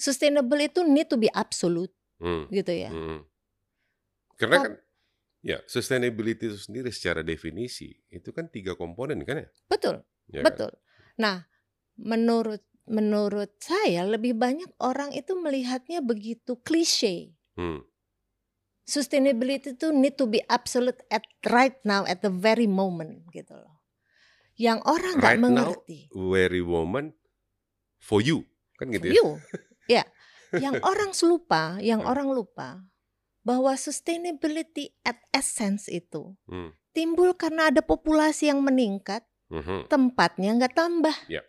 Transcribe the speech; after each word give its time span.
sustainable 0.00 0.56
itu 0.58 0.80
need 0.82 1.06
to 1.06 1.20
be 1.20 1.28
absolute 1.30 1.92
Hmm. 2.20 2.48
gitu 2.52 2.72
ya. 2.72 2.88
Hmm. 2.92 3.24
Karena 4.36 4.56
kan 4.60 4.72
ya 5.40 5.56
sustainability 5.64 6.52
itu 6.52 6.58
sendiri 6.60 6.92
secara 6.92 7.20
definisi 7.20 7.96
itu 8.08 8.28
kan 8.32 8.48
tiga 8.48 8.76
komponen 8.76 9.20
kan 9.24 9.40
ya? 9.40 9.48
Betul, 9.68 10.04
Ya 10.28 10.40
kan? 10.40 10.52
betul. 10.52 10.72
Nah, 11.16 11.48
menurut 11.96 12.60
menurut 12.84 13.56
saya 13.56 14.04
lebih 14.04 14.36
banyak 14.36 14.68
orang 14.80 15.16
itu 15.16 15.32
melihatnya 15.32 16.04
begitu 16.04 16.60
klise. 16.60 17.32
Hmm. 17.56 17.84
Sustainability 18.84 19.78
itu 19.78 19.94
need 19.94 20.18
to 20.18 20.26
be 20.26 20.42
absolute 20.50 20.98
at 21.08 21.22
right 21.46 21.78
now 21.86 22.02
at 22.04 22.20
the 22.20 22.32
very 22.32 22.66
moment 22.66 23.22
gitu 23.30 23.54
loh. 23.54 23.80
Yang 24.58 24.84
orang 24.84 25.14
nggak 25.16 25.30
Right 25.30 25.40
now, 25.40 25.46
mengerti. 25.48 26.00
Very 26.10 26.60
woman 26.60 27.16
for 27.96 28.20
you 28.20 28.44
kan 28.76 28.92
gitu 28.92 29.08
ya? 29.08 29.14
You. 29.16 29.40
Ya. 29.90 30.06
Yang 30.64 30.78
orang 30.82 31.10
lupa, 31.14 31.62
yang 31.78 32.02
Hmm. 32.02 32.10
orang 32.10 32.28
lupa 32.30 32.82
bahwa 33.42 33.74
sustainability 33.74 34.94
at 35.02 35.18
essence 35.30 35.86
itu 35.86 36.34
Hmm. 36.46 36.74
timbul 36.90 37.34
karena 37.34 37.70
ada 37.70 37.82
populasi 37.82 38.50
yang 38.50 38.62
meningkat, 38.62 39.22
Mhm. 39.50 39.86
tempatnya 39.86 40.50
nggak 40.54 40.74
tambah. 40.74 41.14
Ya. 41.26 41.42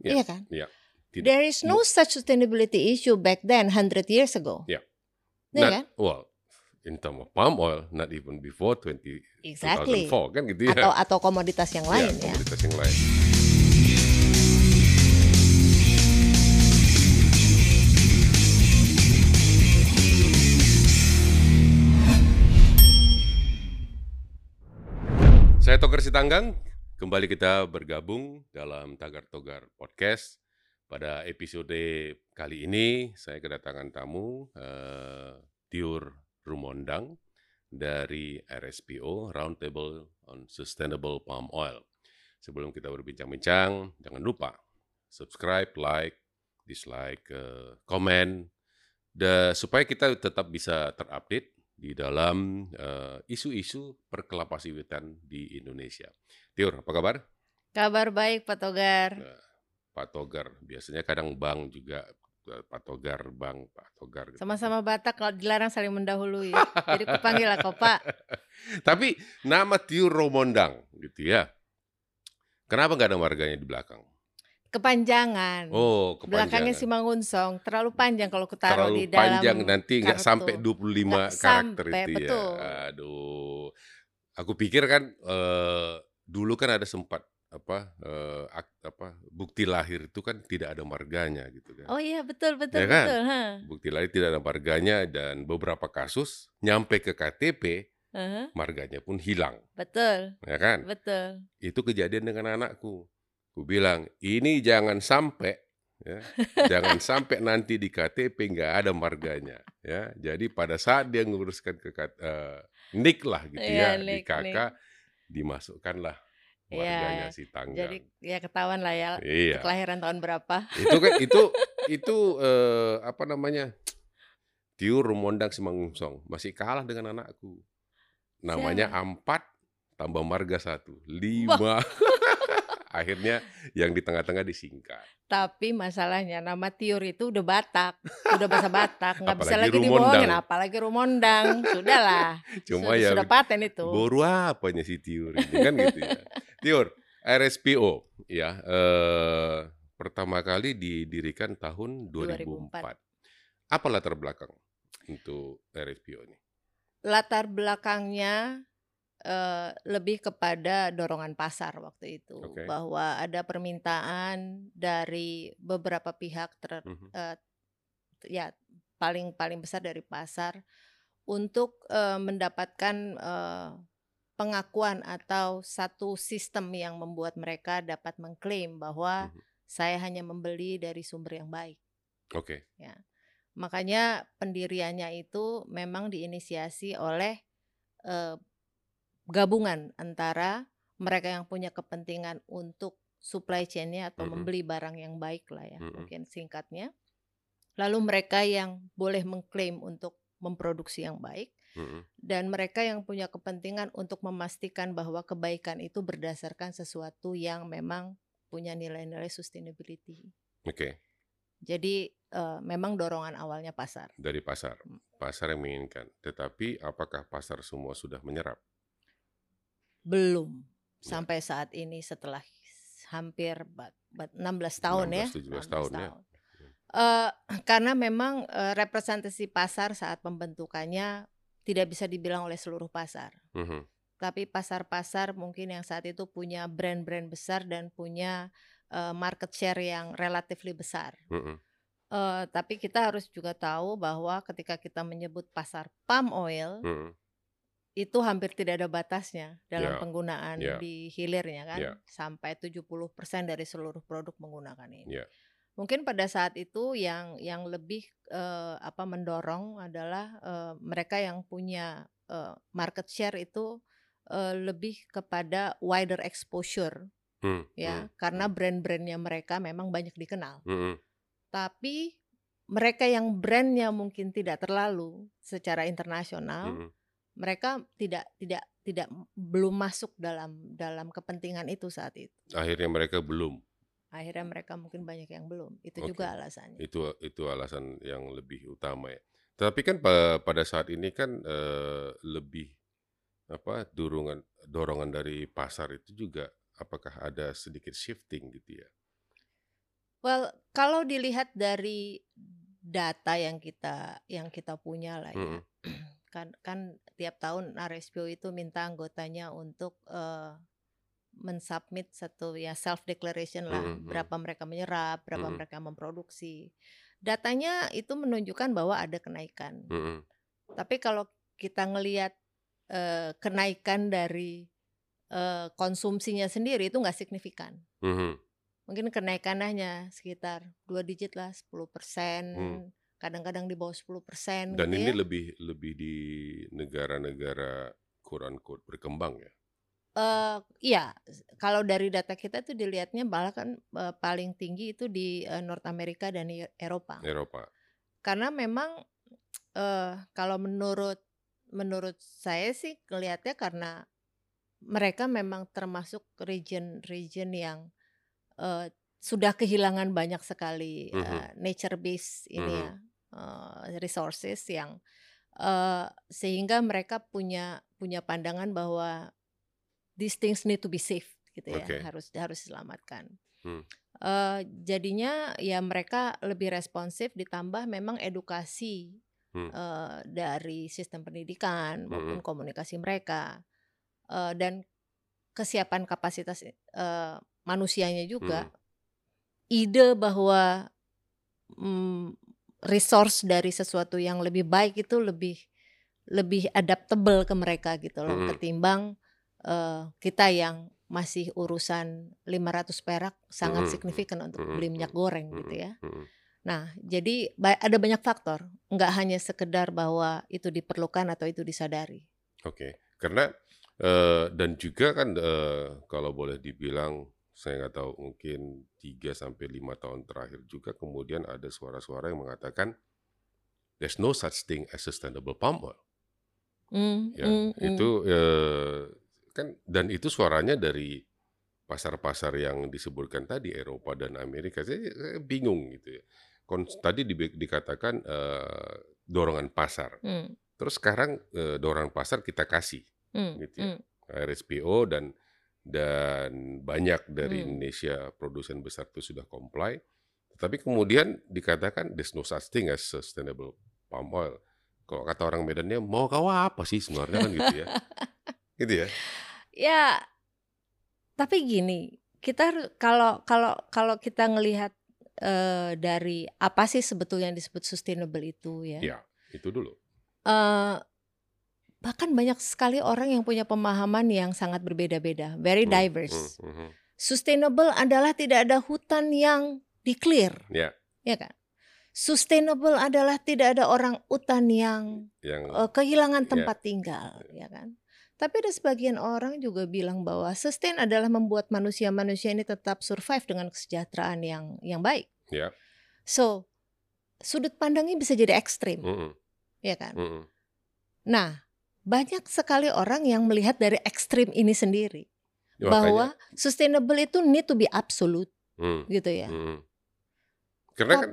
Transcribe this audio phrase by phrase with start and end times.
[0.00, 0.44] Iya kan?
[0.48, 0.68] Ya.
[1.12, 4.64] Tidak- There is no such sustainability issue back then 100 years ago.
[4.64, 4.80] Ya.
[5.52, 5.84] Iya kan?
[5.96, 6.28] well,
[6.84, 10.08] in term of palm oil, not even before 20, Exactly.
[10.08, 10.72] 2004 kan gitu ya?
[10.76, 12.32] Atau atau komoditas yang lain ya.
[12.32, 13.31] komoditas yang lain.
[25.72, 26.52] Saya Togar Sitanggang,
[27.00, 30.36] kembali kita bergabung dalam Tagar Togar Podcast.
[30.84, 31.72] Pada episode
[32.36, 35.32] kali ini saya kedatangan tamu eh,
[35.72, 36.12] Tiur
[36.44, 37.16] Rumondang
[37.72, 41.80] dari RSPO Roundtable on Sustainable Palm Oil.
[42.36, 44.52] Sebelum kita berbincang-bincang, jangan lupa
[45.08, 46.20] subscribe, like,
[46.68, 48.44] dislike, eh, komen,
[49.56, 51.51] supaya kita tetap bisa terupdate
[51.82, 56.06] di dalam eh, isu-isu perkelapa sawitan di Indonesia.
[56.54, 57.18] Tiur, apa kabar?
[57.74, 59.10] Kabar baik Pak Togar.
[59.90, 60.54] Pak Togar.
[60.62, 62.06] Biasanya kadang Bang juga
[62.46, 64.30] eh, Pak Togar, Bang, Pak Togar.
[64.30, 64.38] gitu.
[64.38, 66.54] Sama-sama Batak kalau dilarang saling mendahului.
[66.86, 67.98] Jadi kupanggil lah kok Pak.
[68.88, 71.50] Tapi nama Tiur Romondang gitu ya.
[72.70, 74.11] Kenapa nggak ada marganya di belakang?
[74.72, 75.68] Kepanjangan.
[75.68, 76.80] Oh, Belakangnya kepanjangan.
[76.80, 81.84] Simangunsong terlalu panjang kalau kutaruh Terlalu di dalam panjang nanti nggak sampai 25 Nggak karakter
[81.84, 82.48] sampai, itu betul.
[82.56, 82.70] ya.
[82.88, 83.64] Aduh.
[84.32, 87.20] Aku pikir kan eh, dulu kan ada sempat
[87.52, 91.92] apa eh, ak- apa bukti lahir itu kan tidak ada marganya gitu kan.
[91.92, 93.06] Oh iya betul betul Ya kan?
[93.12, 93.20] betul.
[93.28, 93.42] ha.
[93.68, 99.56] Bukti lahir tidak ada marganya dan beberapa kasus nyampe ke KTP Aha, marganya pun hilang,
[99.72, 100.84] Betul ya kan?
[100.84, 101.44] betul.
[101.60, 103.08] Itu kejadian dengan anakku.
[103.52, 105.52] Ku bilang, ini jangan sampai
[106.00, 106.18] ya,
[106.72, 110.08] jangan sampai nanti di KTP nggak ada marganya, ya.
[110.16, 112.60] Jadi pada saat dia nguruskan ke K- eh,
[112.96, 114.56] nik lah gitu Iya, ya di nik, KK nik.
[115.28, 116.16] dimasukkanlah
[116.72, 117.76] Iya, marganya si tanggang.
[117.76, 119.60] Jadi ya ketahuan lah ya iya.
[119.60, 120.56] kelahiran tahun berapa.
[120.72, 121.42] Itu kan itu
[122.00, 123.76] itu eh, apa namanya?
[124.80, 127.60] Tiur Rumondang Simangungsong masih kalah dengan anakku.
[128.40, 129.04] Namanya Siapa?
[129.04, 129.42] Ampat
[130.00, 131.78] tambah marga satu lima.
[132.92, 133.40] Akhirnya
[133.72, 135.00] yang di tengah-tengah disingkat.
[135.24, 137.96] Tapi masalahnya nama Tiur itu udah Batak,
[138.36, 141.64] udah bahasa Batak, nggak bisa lagi dibohongin, apalagi Rumondang.
[141.72, 142.36] Sudahlah,
[142.68, 143.80] Cuma sudah, ya sudah paten itu.
[143.88, 146.20] boru apanya si Tiur ini kan gitu ya.
[146.60, 146.86] Tiur,
[147.24, 149.58] RSPO ya eh,
[149.96, 152.76] pertama kali didirikan tahun 2004.
[152.76, 153.72] 2004.
[153.72, 154.52] Apa latar belakang
[155.08, 156.36] untuk RSPO ini?
[157.08, 158.62] Latar belakangnya
[159.24, 162.66] eh, lebih kepada dorongan pasar waktu itu, Oke.
[162.66, 167.08] bahwa ada permintaan dari beberapa pihak ter, Mhm.
[167.14, 167.36] eh,
[168.28, 168.50] ya
[168.98, 170.62] paling paling besar dari pasar
[171.26, 173.70] untuk eh, mendapatkan eh,
[174.38, 179.40] pengakuan atau satu sistem yang membuat mereka dapat mengklaim bahwa Mhm.
[179.66, 181.78] saya hanya membeli dari sumber yang baik.
[182.34, 182.66] Oke.
[183.52, 187.36] Makanya pendiriannya itu memang diinisiasi oleh
[188.02, 188.34] eh,
[189.28, 190.66] gabungan antara
[190.98, 194.30] mereka yang punya kepentingan untuk supply chain-nya atau Mhm.
[194.34, 195.92] membeli barang yang baik lah ya, Mhm.
[195.94, 196.90] mungkin singkatnya.
[197.78, 202.02] Lalu mereka yang boleh mengklaim untuk memproduksi yang baik Mhm.
[202.18, 208.18] dan mereka yang punya kepentingan untuk memastikan bahwa kebaikan itu berdasarkan sesuatu yang memang
[208.50, 210.28] punya nilai-nilai sustainability.
[210.66, 210.98] Oke.
[211.62, 214.08] Jadi eh, memang dorongan awalnya pasar.
[214.16, 214.80] Dari pasar.
[214.88, 214.96] Hmm.
[215.20, 216.08] Pasar yang menginginkan.
[216.24, 218.56] Tetapi apakah pasar semua sudah menyerap?
[220.02, 220.50] Belum
[221.02, 221.18] Ya.
[221.18, 222.42] sampai saat ini setelah
[223.10, 225.26] hampir bat- bat- 16 tahun ya.
[225.26, 226.10] 16, 17 tahun ya.
[226.92, 227.30] Eh,
[227.64, 231.26] karena memang eh, representasi pasar saat pembentukannya
[231.64, 233.32] tidak bisa dibilang oleh seluruh pasar.
[233.56, 233.88] Mhm.
[234.18, 238.52] Tapi pasar-pasar mungkin yang saat itu punya brand-brand besar dan punya
[238.92, 241.16] eh, market share yang relatifly besar.
[241.32, 241.56] Mhm.
[242.12, 247.10] Eh, tapi kita harus juga tahu bahwa ketika kita menyebut pasar palm oil Mhm.
[247.98, 250.82] Itu hampir tidak ada batasnya dalam Ya, penggunaan ya.
[250.82, 252.02] di hilirnya kan Ya.
[252.08, 255.14] sampai 70% dari seluruh produk menggunakan ini.
[255.14, 255.26] Ya.
[255.78, 262.06] Mungkin pada saat itu yang yang lebih, eee, apa, mendorong adalah, eee, mereka yang punya,
[262.28, 263.80] eee, market share itu,
[264.30, 267.08] eee, lebih kepada wider exposure
[267.42, 268.52] Mmm, ya, mmm, karena mmm.
[268.52, 270.64] brand-brand-nya mereka memang banyak dikenal.
[270.64, 271.02] Mhm.
[271.52, 272.16] Tapi
[272.72, 276.92] mereka yang brand-nya mungkin tidak terlalu secara internasional, Mhm.
[277.38, 282.34] Mereka tidak tidak tidak belum masuk dalam dalam kepentingan itu saat itu.
[282.60, 283.54] Akhirnya mereka belum.
[284.12, 286.86] Akhirnya mereka mungkin banyak yang belum, itu Oke, juga alasannya.
[286.86, 289.20] itu itu alasan yang lebih utama ya.
[289.56, 292.68] Tapi kan pa pada saat ini kan, eee, lebih,
[293.50, 296.48] apa, dorongan dorongan dari pasar itu juga
[296.80, 298.88] apakah ada sedikit shifting gitu ya?
[300.22, 302.22] Well, kalau dilihat dari
[302.82, 305.62] data yang kita yang kita punya lah ya, Mhm.
[306.34, 310.56] Kan kan tiap tahun RSPO itu minta anggotanya untuk, eee,
[311.46, 314.12] men-submit satu ya self declaration lah, Mhm mhm.
[314.12, 315.54] berapa mereka menyerap, berapa Mhm.
[315.54, 316.72] mereka memproduksi.
[317.22, 319.90] Datanya itu menunjukkan bahwa ada kenaikan.
[319.90, 320.24] Mhm.
[320.78, 321.28] Tapi kalau
[321.60, 322.34] kita ngelihat,
[322.92, 324.66] eee, kenaikan dari,
[325.32, 327.84] eee, konsumsinya sendiri itu nggak signifikan.
[328.02, 328.42] Mhm.
[328.88, 332.82] Mungkin kenaikannya hanya sekitar 2 digit lah, 10%, Mmm.
[333.22, 335.16] Kadang-kadang di bawah 10% Dan gitu ini ya.
[335.20, 336.14] lebih lebih di
[336.70, 337.90] negara-negara
[338.22, 339.52] quote unquote "berkembang" ya?
[340.16, 341.16] Eee, iya,
[341.56, 345.88] kalau dari data kita tuh dilihatnya malah kan, eee, paling tinggi itu di, eee, North
[345.88, 347.24] America dan e Eropa.
[347.24, 347.72] Eropa.
[348.22, 349.02] Karena memang,
[349.76, 351.20] eee, kalau menurut
[351.72, 354.04] menurut saya sih ngelihatnya karena
[354.84, 357.80] mereka memang termasuk region-region yang,
[358.60, 358.90] eee,
[359.22, 361.48] sudah kehilangan banyak sekali, Mhm.
[361.50, 362.94] eee, nature base ini ya,
[363.32, 365.00] Eee, resources yang,
[365.60, 369.32] eee, sehingga mereka punya punya pandangan bahwa
[370.18, 373.38] these things need to be safe gitu ya, harus harus diselamatkan.
[373.64, 373.82] Mmm.
[374.22, 379.18] Eee, jadinya ya mereka lebih responsif ditambah memang edukasi,
[379.54, 379.72] Mmm.
[379.72, 382.42] eee, dari sistem pendidikan maupun Mhm.
[382.44, 383.62] komunikasi mereka,
[384.30, 384.74] eee, dan
[385.56, 387.36] kesiapan kapasitas, eee,
[387.68, 388.64] manusianya juga.
[388.64, 388.72] Mhm.
[389.72, 390.90] Ide bahwa,
[391.78, 392.36] mmm,
[392.84, 395.56] resource dari sesuatu yang lebih baik itu lebih
[396.30, 398.48] lebih adaptable ke mereka gitu loh, Mhm.
[398.48, 399.18] ketimbang,
[399.66, 400.76] eee, kita yang
[401.10, 403.92] masih urusan 500 perak sangat mhm.
[403.92, 405.92] signifikan untuk beli minyak goreng gitu ya.
[406.68, 412.22] Nah, jadi ada banyak faktor, nggak hanya sekedar bahwa itu diperlukan atau itu disadari.
[412.62, 413.50] Oke, karena,
[413.98, 418.60] eee, dan juga kan, eee, kalau boleh dibilang, saya nggak tahu mungkin
[419.00, 422.96] 3 sampai 5 tahun terakhir juga kemudian ada suara-suara yang mengatakan,
[424.00, 425.96] "There's no such thing as sustainable palm oil."
[426.90, 427.72] Mmm, Ya, mmm.
[427.80, 429.08] itu, eee,
[429.56, 431.24] kan dan itu suaranya dari
[431.88, 434.84] pasar-pasar yang disebutkan tadi, Eropa dan Amerika.
[434.84, 436.24] Saya saya bingung gitu ya.
[436.68, 438.94] Kons tadi dibe dikatakan, eee,
[439.28, 440.20] dorongan pasar.
[440.22, 440.54] Mmm.
[440.80, 443.04] Terus sekarang, eee, dorongan pasar kita kasih,
[443.34, 443.90] Mmm gitu ya.
[443.90, 444.02] mmm.
[444.32, 445.34] RSPO dan
[445.82, 447.66] dan banyak dari Mmm.
[447.74, 449.98] Indonesia produsen besar itu sudah comply.
[450.56, 453.74] Tapi kemudian dikatakan, "There's no such thing as sustainable
[454.06, 454.62] palm oil."
[455.04, 457.86] Kalau kata orang Medannya, "Mau kau apa sih sebenarnya?" Kan gitu ya.
[458.80, 459.06] Gitu ya?
[459.72, 460.02] Ya,
[461.36, 464.92] tapi gini, kita kalau kalau kalau kita ngelihat,
[465.40, 469.00] eee, dari apa sih sebetulnya yang disebut sustainable itu ya.
[469.00, 469.18] Ya,
[469.50, 469.96] itu dulu.
[470.46, 470.96] Eee,
[472.02, 476.58] bahkan banyak sekali orang yang punya pemahaman yang sangat berbeda-beda, very mmm, diverse.
[476.58, 476.90] mhm.
[477.14, 480.90] Sustainable adalah tidak ada hutan yang di-clear, Ya.
[481.22, 481.54] ya kan?
[482.10, 486.50] Sustainable adalah tidak ada orang utan yang, Yang eee, kehilangan ya.
[486.50, 487.96] tempat tinggal, ya kan?
[488.36, 493.70] Tapi ada sebagian orang juga bilang bahwa sustain adalah membuat manusia-manusia ini tetap survive dengan
[493.70, 495.30] kesejahteraan yang yang baik.
[495.54, 495.70] Ya.
[496.26, 496.66] So,
[497.38, 499.30] sudut pandangnya bisa jadi ekstrim, Mhm.
[499.86, 500.18] ya kan?
[500.18, 500.42] Mhm.
[501.30, 501.62] Nah,
[502.02, 505.26] banyak sekali orang yang melihat dari ekstrim ini sendiri,
[505.80, 506.26] Ya makanya bahwa
[506.58, 509.48] sustainable itu need to be absolute, Mmm, gitu ya.
[509.50, 509.84] mhm.
[510.96, 511.30] Karena kan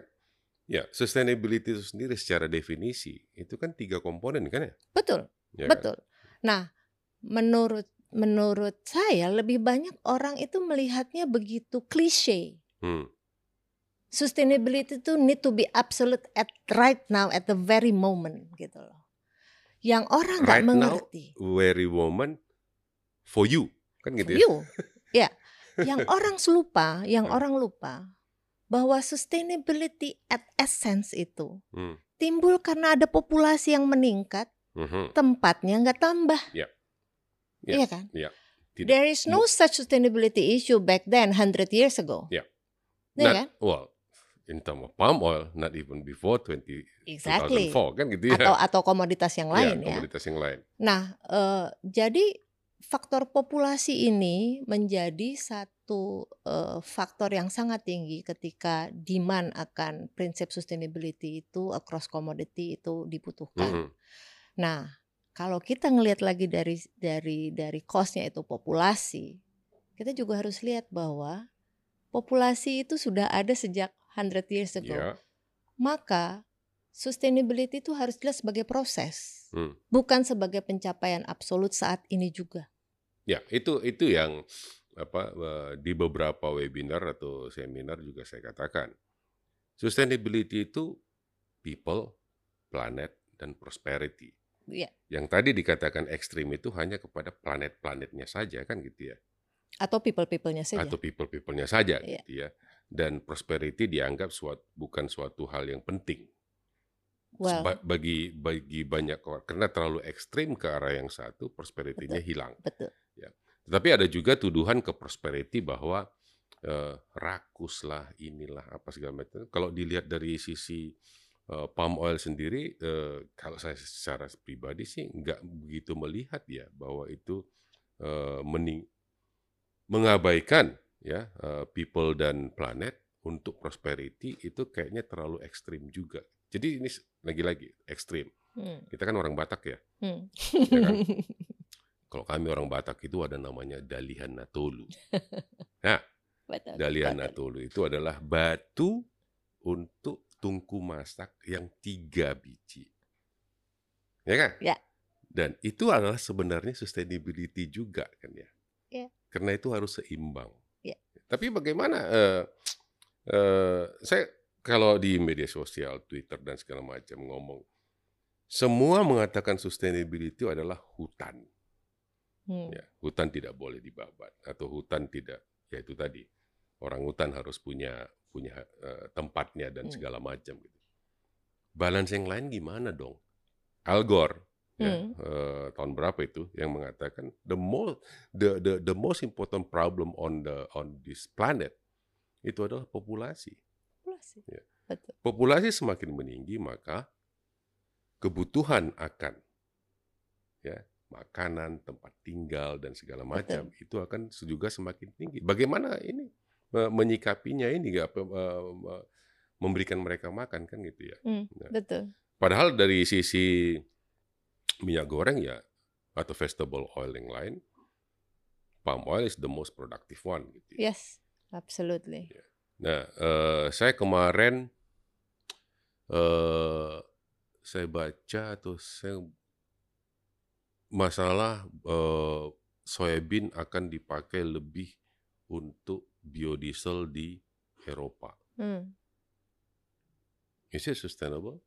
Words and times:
ya, 0.70 0.84
sustainability 0.94 1.76
itu 1.76 1.84
sendiri 1.84 2.16
secara 2.16 2.48
definisi, 2.48 3.20
itu 3.36 3.56
kan 3.60 3.76
3 3.76 4.00
komponen 4.00 4.48
kan 4.48 4.70
ya? 4.70 4.74
Betul 4.96 5.30
Ya 5.58 5.68
kan? 5.68 5.72
betul. 5.72 5.98
Nah, 6.46 6.72
menurut 7.26 7.90
menurut 8.14 8.82
saya 8.86 9.30
lebih 9.30 9.62
banyak 9.62 9.94
orang 10.06 10.38
itu 10.42 10.58
melihatnya 10.64 11.30
begitu 11.30 11.86
klise. 11.86 12.58
Mmm. 12.82 13.10
Sustainability 14.10 14.98
itu 14.98 15.22
need 15.22 15.46
to 15.46 15.54
be 15.54 15.70
absolute 15.78 16.26
at 16.34 16.50
right 16.74 17.06
now, 17.14 17.30
at 17.30 17.46
the 17.46 17.54
very 17.54 17.94
moment, 17.94 18.50
gitu 18.58 18.82
loh. 18.82 19.09
Yang 19.80 20.04
orang 20.12 20.38
nggak 20.44 20.60
Right 20.60 20.68
now, 20.68 20.76
mengerti. 20.76 21.26
very 21.40 21.88
moment, 21.88 22.44
for 23.24 23.48
you, 23.48 23.72
kan 24.04 24.16
For 24.16 24.20
gitu 24.20 24.32
ya? 24.36 24.40
you, 24.44 24.52
ya. 25.24 25.30
Yang 25.80 26.00
orang 26.12 26.36
lupa 26.52 26.88
yang 27.08 27.26
Heeh. 27.32 27.36
orang 27.40 27.54
lupa, 27.56 28.12
bahwa 28.68 29.00
sustainability 29.00 30.20
at 30.28 30.44
essence 30.60 31.16
itu, 31.16 31.64
Mmm. 31.72 31.96
timbul 32.20 32.60
karena 32.60 33.00
ada 33.00 33.08
populasi 33.08 33.74
yang 33.74 33.88
meningkat, 33.88 34.52
Mhm. 34.76 35.16
tempatnya 35.16 35.80
nggak 35.80 36.00
tambah. 36.04 36.42
Ya. 36.52 36.68
Iya 37.64 37.76
Ya, 37.76 37.88
kan? 37.88 38.04
ya. 38.12 38.30
Tidak 38.76 38.88
There 38.88 39.08
is 39.08 39.28
no 39.28 39.44
such 39.44 39.80
sustainability 39.80 40.56
issue 40.56 40.80
back 40.80 41.04
then 41.08 41.36
100 41.36 41.72
years 41.72 42.00
ago. 42.00 42.28
Ya. 42.32 42.44
Iya 43.16 43.24
Not 43.24 43.36
kan? 43.36 43.48
well, 43.60 43.86
in 44.52 44.60
term 44.66 44.84
of 44.86 44.92
palm 44.98 45.22
oil, 45.24 45.52
not 45.56 45.76
even 45.76 46.04
before 46.04 46.38
20 46.42 46.86
Exactly. 47.08 47.82
2004 47.82 47.90
kan 48.00 48.06
gitu 48.14 48.28
ya. 48.38 48.46
Atau 48.46 48.54
atau 48.54 48.82
komoditas 48.86 49.34
yang 49.42 49.50
Ya, 49.54 49.70
lain 49.70 49.82
ya. 49.82 50.06
komoditas 50.06 50.24
yang 50.30 50.38
lain. 50.44 50.62
Nah, 50.82 51.16
eee, 51.30 51.68
jadi 51.86 52.26
faktor 52.84 53.30
populasi 53.34 54.10
ini 54.12 54.62
menjadi 54.70 55.36
satu, 55.38 56.28
eee, 56.46 56.80
faktor 56.86 57.32
yang 57.34 57.50
sangat 57.54 57.86
tinggi 57.88 58.22
ketika 58.26 58.90
demand 58.94 59.54
akan 59.58 60.10
prinsip 60.18 60.52
sustainability 60.54 61.46
itu 61.46 61.72
across 61.76 62.08
commodity 62.12 62.78
itu 62.80 63.08
dibutuhkan. 63.10 63.80
Mhm. 63.80 63.94
Nah, 64.60 65.00
kalau 65.36 65.60
kita 65.64 65.88
ngelihat 65.94 66.22
lagi 66.26 66.46
dari 66.52 66.76
dari 66.98 67.52
dari 67.56 67.82
cost-nya 67.86 68.28
itu 68.30 68.42
populasi, 68.44 69.40
kita 69.98 70.12
juga 70.18 70.42
harus 70.44 70.62
lihat 70.66 70.88
bahwa 70.92 71.48
populasi 72.14 72.86
itu 72.88 72.96
sudah 72.98 73.30
ada 73.32 73.54
sejak 73.54 73.94
100 74.14 74.46
years 74.50 74.74
ago. 74.76 74.96
Ya. 74.96 75.18
Maka 75.76 76.44
sustainability 76.92 77.80
itu 77.80 77.96
harus 77.96 78.20
jelas 78.20 78.42
sebagai 78.42 78.66
proses, 78.66 79.48
Hmm. 79.54 79.78
bukan 79.88 80.22
sebagai 80.22 80.60
pencapaian 80.62 81.24
absolut 81.26 81.72
saat 81.72 82.04
ini 82.10 82.30
juga. 82.30 82.68
Ya, 83.24 83.40
itu 83.54 83.80
itu 83.82 84.10
yang 84.10 84.44
apa 84.98 85.32
eh, 85.32 85.72
di 85.80 85.94
beberapa 85.94 86.52
webinar 86.52 87.16
atau 87.16 87.48
seminar 87.48 88.02
juga 88.02 88.26
saya 88.26 88.52
katakan. 88.52 88.92
Sustainability 89.80 90.68
itu 90.68 91.00
people, 91.64 92.20
planet, 92.68 93.16
dan 93.40 93.56
prosperity. 93.56 94.36
Ya, 94.68 94.92
Yang 95.08 95.26
tadi 95.34 95.50
dikatakan 95.56 96.06
ekstrim 96.12 96.52
itu 96.54 96.70
hanya 96.76 97.00
kepada 97.00 97.32
planet-planetnya 97.32 98.28
saja 98.28 98.62
kan 98.68 98.84
gitu 98.84 99.16
ya. 99.16 99.18
atau 99.80 100.02
people-people-nya 100.04 100.66
saja. 100.68 100.82
Atau 100.84 100.98
people-people-nya 101.00 101.64
saja 101.64 102.02
Iya. 102.04 102.20
gitu 102.26 102.32
ya. 102.44 102.50
Dan 102.90 103.22
prosperity 103.22 103.86
dianggap 103.86 104.34
suatu, 104.34 104.66
bukan 104.74 105.06
suatu 105.06 105.46
hal 105.54 105.70
yang 105.70 105.86
penting. 105.86 106.26
Well, 107.38 107.62
Seba- 107.62 107.80
bagi 107.86 108.34
bagi 108.34 108.82
banyak 108.82 109.22
orang 109.22 109.46
karena 109.46 109.70
terlalu 109.70 110.02
ekstrim 110.02 110.58
ke 110.58 110.66
arah 110.66 110.98
yang 110.98 111.14
satu 111.14 111.54
prosperity-nya 111.54 112.20
hilang. 112.26 112.58
betul. 112.66 112.90
Tetapi 113.70 114.02
ada 114.02 114.10
juga 114.10 114.34
tuduhan 114.34 114.82
ke 114.82 114.90
prosperity 114.98 115.62
bahwa 115.62 116.10
eh, 116.66 116.98
rakus 117.22 117.86
lah, 117.86 118.10
inilah 118.18 118.66
apa 118.66 118.90
segala 118.90 119.22
macam. 119.22 119.46
Kalau 119.54 119.70
dilihat 119.70 120.10
dari 120.10 120.42
sisi 120.42 120.90
eh, 121.54 121.68
palm 121.78 122.02
oil 122.02 122.18
sendiri, 122.18 122.74
eh, 122.82 123.30
kalau 123.38 123.62
saya 123.62 123.78
secara 123.78 124.26
pribadi 124.42 124.90
sih 124.90 125.06
nggak 125.06 125.46
begitu 125.46 125.94
melihat 125.94 126.42
ya 126.50 126.66
bahwa 126.74 127.06
itu 127.14 127.46
eh, 128.02 128.42
mening- 128.42 128.90
mengabaikan 129.86 130.74
ya 131.04 131.28
eh, 131.28 131.66
people 131.72 132.16
dan 132.16 132.52
planet 132.52 133.20
untuk 133.28 133.60
prosperity 133.60 134.40
itu 134.44 134.72
kayaknya 134.72 135.04
terlalu 135.04 135.44
ekstrim 135.44 135.92
juga. 135.92 136.24
Jadi 136.50 136.82
ini 136.82 136.90
lagi-lagi 137.24 137.68
ekstrim. 137.86 138.26
Hmm. 138.58 138.82
Kita 138.90 139.06
kan 139.06 139.16
orang 139.16 139.38
Batak 139.38 139.62
ya. 139.70 139.78
Hmm. 140.02 140.28
Ya 140.72 140.80
kan? 140.90 140.96
Kalau 142.10 142.26
kami 142.26 142.48
orang 142.50 142.66
Batak 142.66 143.06
itu 143.06 143.22
ada 143.22 143.38
namanya 143.38 143.78
dalihan 143.86 144.34
natolu. 144.34 144.90
Betul, 146.50 146.82
Dalihan 146.82 147.14
betul. 147.14 147.22
natolu 147.22 147.60
itu 147.62 147.80
adalah 147.86 148.18
batu 148.18 149.06
untuk 149.70 150.26
tungku 150.42 150.82
masak 150.82 151.38
yang 151.46 151.70
tiga 151.78 152.34
biji. 152.34 152.90
Ya 154.26 154.36
kan? 154.36 154.52
Ya. 154.58 154.76
Dan 155.30 155.54
itu 155.62 155.94
adalah 155.94 156.18
sebenarnya 156.18 156.74
sustainability 156.74 157.70
juga 157.70 158.10
kan 158.18 158.34
ya. 158.34 158.50
Ya. 158.90 159.08
Karena 159.30 159.54
itu 159.54 159.70
harus 159.70 160.02
seimbang. 160.02 160.50
Ya. 160.82 160.98
Tapi 161.28 161.52
bagaimana? 161.52 161.98
eh, 162.10 162.42
eh, 163.28 163.86
saya 164.02 164.24
kalau 164.60 165.00
di 165.00 165.16
media 165.18 165.48
sosial, 165.48 166.04
Twitter 166.04 166.38
dan 166.42 166.58
segala 166.60 166.84
macam 166.84 167.20
ngomong, 167.22 167.62
semua 168.50 169.06
mengatakan 169.06 169.56
sustainability 169.62 170.44
adalah 170.50 170.78
hutan. 170.98 171.46
Hmm. 172.50 172.74
Ya, 172.74 172.82
hutan 173.00 173.30
tidak 173.30 173.54
boleh 173.54 173.78
dibabat 173.78 174.34
atau 174.42 174.66
hutan 174.74 175.06
tidak 175.06 175.38
ya 175.70 175.86
itu 175.86 175.94
tadi 175.94 176.26
orang 176.82 177.06
hutan 177.06 177.30
harus 177.30 177.62
punya 177.62 178.10
punya 178.34 178.58
eh, 178.82 179.06
tempatnya 179.14 179.70
dan 179.70 179.86
Hmm. 179.86 179.94
segala 179.94 180.18
macam 180.18 180.58
gitu. 180.58 180.80
Balance 181.78 182.18
yang 182.18 182.26
lain 182.26 182.50
gimana 182.50 182.90
dong? 182.90 183.14
Al 183.86 184.02
Gore 184.02 184.49
ya, 184.80 184.96
Hmm. 184.96 185.12
eh, 185.20 185.68
tahun 185.76 185.92
berapa 185.94 186.20
itu 186.24 186.48
yang 186.56 186.72
mengatakan 186.74 187.30
the 187.44 187.60
most 187.60 188.00
the 188.32 188.58
the 188.64 188.74
the 188.80 188.96
most 188.96 189.22
important 189.22 189.68
problem 189.68 190.16
on 190.16 190.42
the 190.42 190.66
on 190.74 190.98
this 191.04 191.28
planet 191.28 191.76
itu 192.42 192.64
adalah 192.64 192.88
populasi. 192.88 193.54
Populasi. 194.00 194.40
Ya. 194.48 194.64
Betul. 194.88 195.14
Populasi 195.22 195.70
semakin 195.70 196.10
meninggi 196.16 196.56
maka 196.58 197.06
kebutuhan 198.20 198.92
akan 198.98 199.36
ya 200.60 200.80
makanan, 201.10 201.82
tempat 201.82 202.14
tinggal 202.22 202.78
dan 202.78 202.94
segala 202.94 203.26
macam 203.26 203.68
itu 203.76 203.96
akan 203.98 204.30
juga 204.46 204.70
semakin 204.70 205.10
tinggi. 205.18 205.40
Bagaimana 205.42 205.98
ini 206.06 206.30
menyikapinya 206.72 207.66
ini 207.66 207.98
nggak 207.98 208.14
memberikan 209.60 210.00
mereka 210.00 210.30
makan 210.30 210.70
kan 210.70 210.80
gitu 210.86 211.10
ya. 211.10 211.18
Hmm, 211.26 211.46
Nah, 211.58 211.70
betul. 211.74 212.14
Padahal 212.40 212.78
dari 212.78 213.04
sisi 213.04 213.76
minyak 214.84 215.08
goreng 215.08 215.40
ya 215.44 215.60
atau 216.16 216.34
vegetable 216.36 216.88
oil 217.00 217.12
yang 217.16 217.30
lain, 217.30 217.54
palm 218.84 219.04
oil 219.08 219.28
is 219.28 219.38
the 219.40 219.52
most 219.52 219.76
productive 219.76 220.20
one 220.26 220.52
gitu. 220.52 220.70
ya. 220.76 220.92
Yes, 220.92 221.20
absolutely. 221.52 222.32
Nah, 222.80 223.08
eh, 223.08 223.68
saya 223.76 223.94
kemarin 223.96 224.72
eh 226.10 226.98
saya 227.62 227.86
baca 227.86 228.58
atau 228.58 228.82
saya 228.82 229.22
masalah 230.90 231.68
eh, 231.86 232.46
soybean 232.82 233.54
akan 233.54 233.94
dipakai 233.94 234.42
lebih 234.42 234.90
untuk 235.54 236.10
biodiesel 236.26 237.06
di 237.10 237.38
Eropa. 237.86 238.34
Hmm. 238.58 238.98
Is 240.70 240.86
it 240.86 240.98
sustainable? 240.98 241.62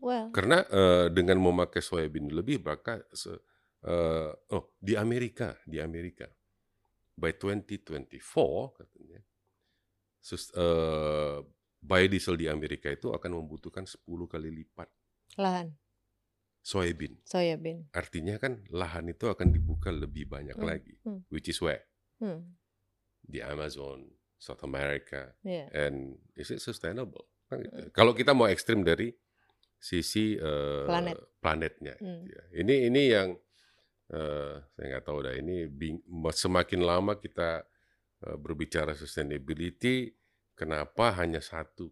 Well, 0.00 0.32
Karena 0.32 0.64
eh, 0.64 1.06
dengan 1.12 1.36
memakai 1.38 1.84
soybean 1.84 2.32
lebih 2.32 2.64
maka 2.64 3.04
se- 3.12 3.40
eh, 3.84 4.30
oh 4.50 4.72
di 4.80 4.96
Amerika, 4.96 5.54
di 5.68 5.76
Amerika 5.76 6.24
by 7.14 7.36
2024 7.36 8.80
katanya 8.80 9.20
sus, 10.18 10.48
eh, 10.56 11.38
biodiesel 11.80 12.36
di 12.36 12.48
Amerika 12.48 12.88
itu 12.88 13.12
akan 13.12 13.44
membutuhkan 13.44 13.84
10 13.84 14.24
kali 14.24 14.48
lipat 14.52 14.88
lahan 15.36 15.72
soybean. 16.60 17.16
soybean. 17.24 17.88
Artinya 17.92 18.36
kan 18.36 18.64
lahan 18.68 19.08
itu 19.08 19.28
akan 19.28 19.48
dibuka 19.48 19.88
lebih 19.88 20.28
banyak 20.28 20.56
Hmm, 20.56 20.64
lagi, 20.66 20.96
hmm. 21.04 21.24
which 21.28 21.48
is 21.48 21.60
where 21.60 21.84
Hmm. 22.20 22.56
di 23.20 23.40
Amazon, 23.40 24.12
South 24.36 24.60
America, 24.60 25.36
Yeah. 25.40 25.68
and 25.72 26.20
is 26.36 26.48
it 26.48 26.60
sustainable? 26.60 27.28
Kan 27.48 27.64
gitu. 27.64 27.72
Hmm. 27.80 27.92
Kalau 27.92 28.12
kita 28.12 28.32
mau 28.32 28.44
ekstrim 28.44 28.80
dari 28.80 29.12
sisi 29.80 30.36
eh, 30.36 30.84
Planet. 30.84 31.16
planetnya, 31.40 31.96
Hmm. 31.96 32.28
gitu 32.28 32.36
ya. 32.36 32.42
ini 32.60 32.74
ini 32.92 33.02
yang 33.08 33.28
eh, 34.12 34.54
saya 34.76 34.86
nggak 34.92 35.04
tahu 35.08 35.18
dah 35.24 35.34
ini 35.34 35.64
bing- 35.66 36.04
semakin 36.30 36.80
lama 36.84 37.16
kita 37.16 37.64
eh, 38.28 38.36
berbicara 38.36 38.92
sustainability, 38.92 40.12
kenapa 40.52 41.16
hanya 41.16 41.40
satu 41.40 41.88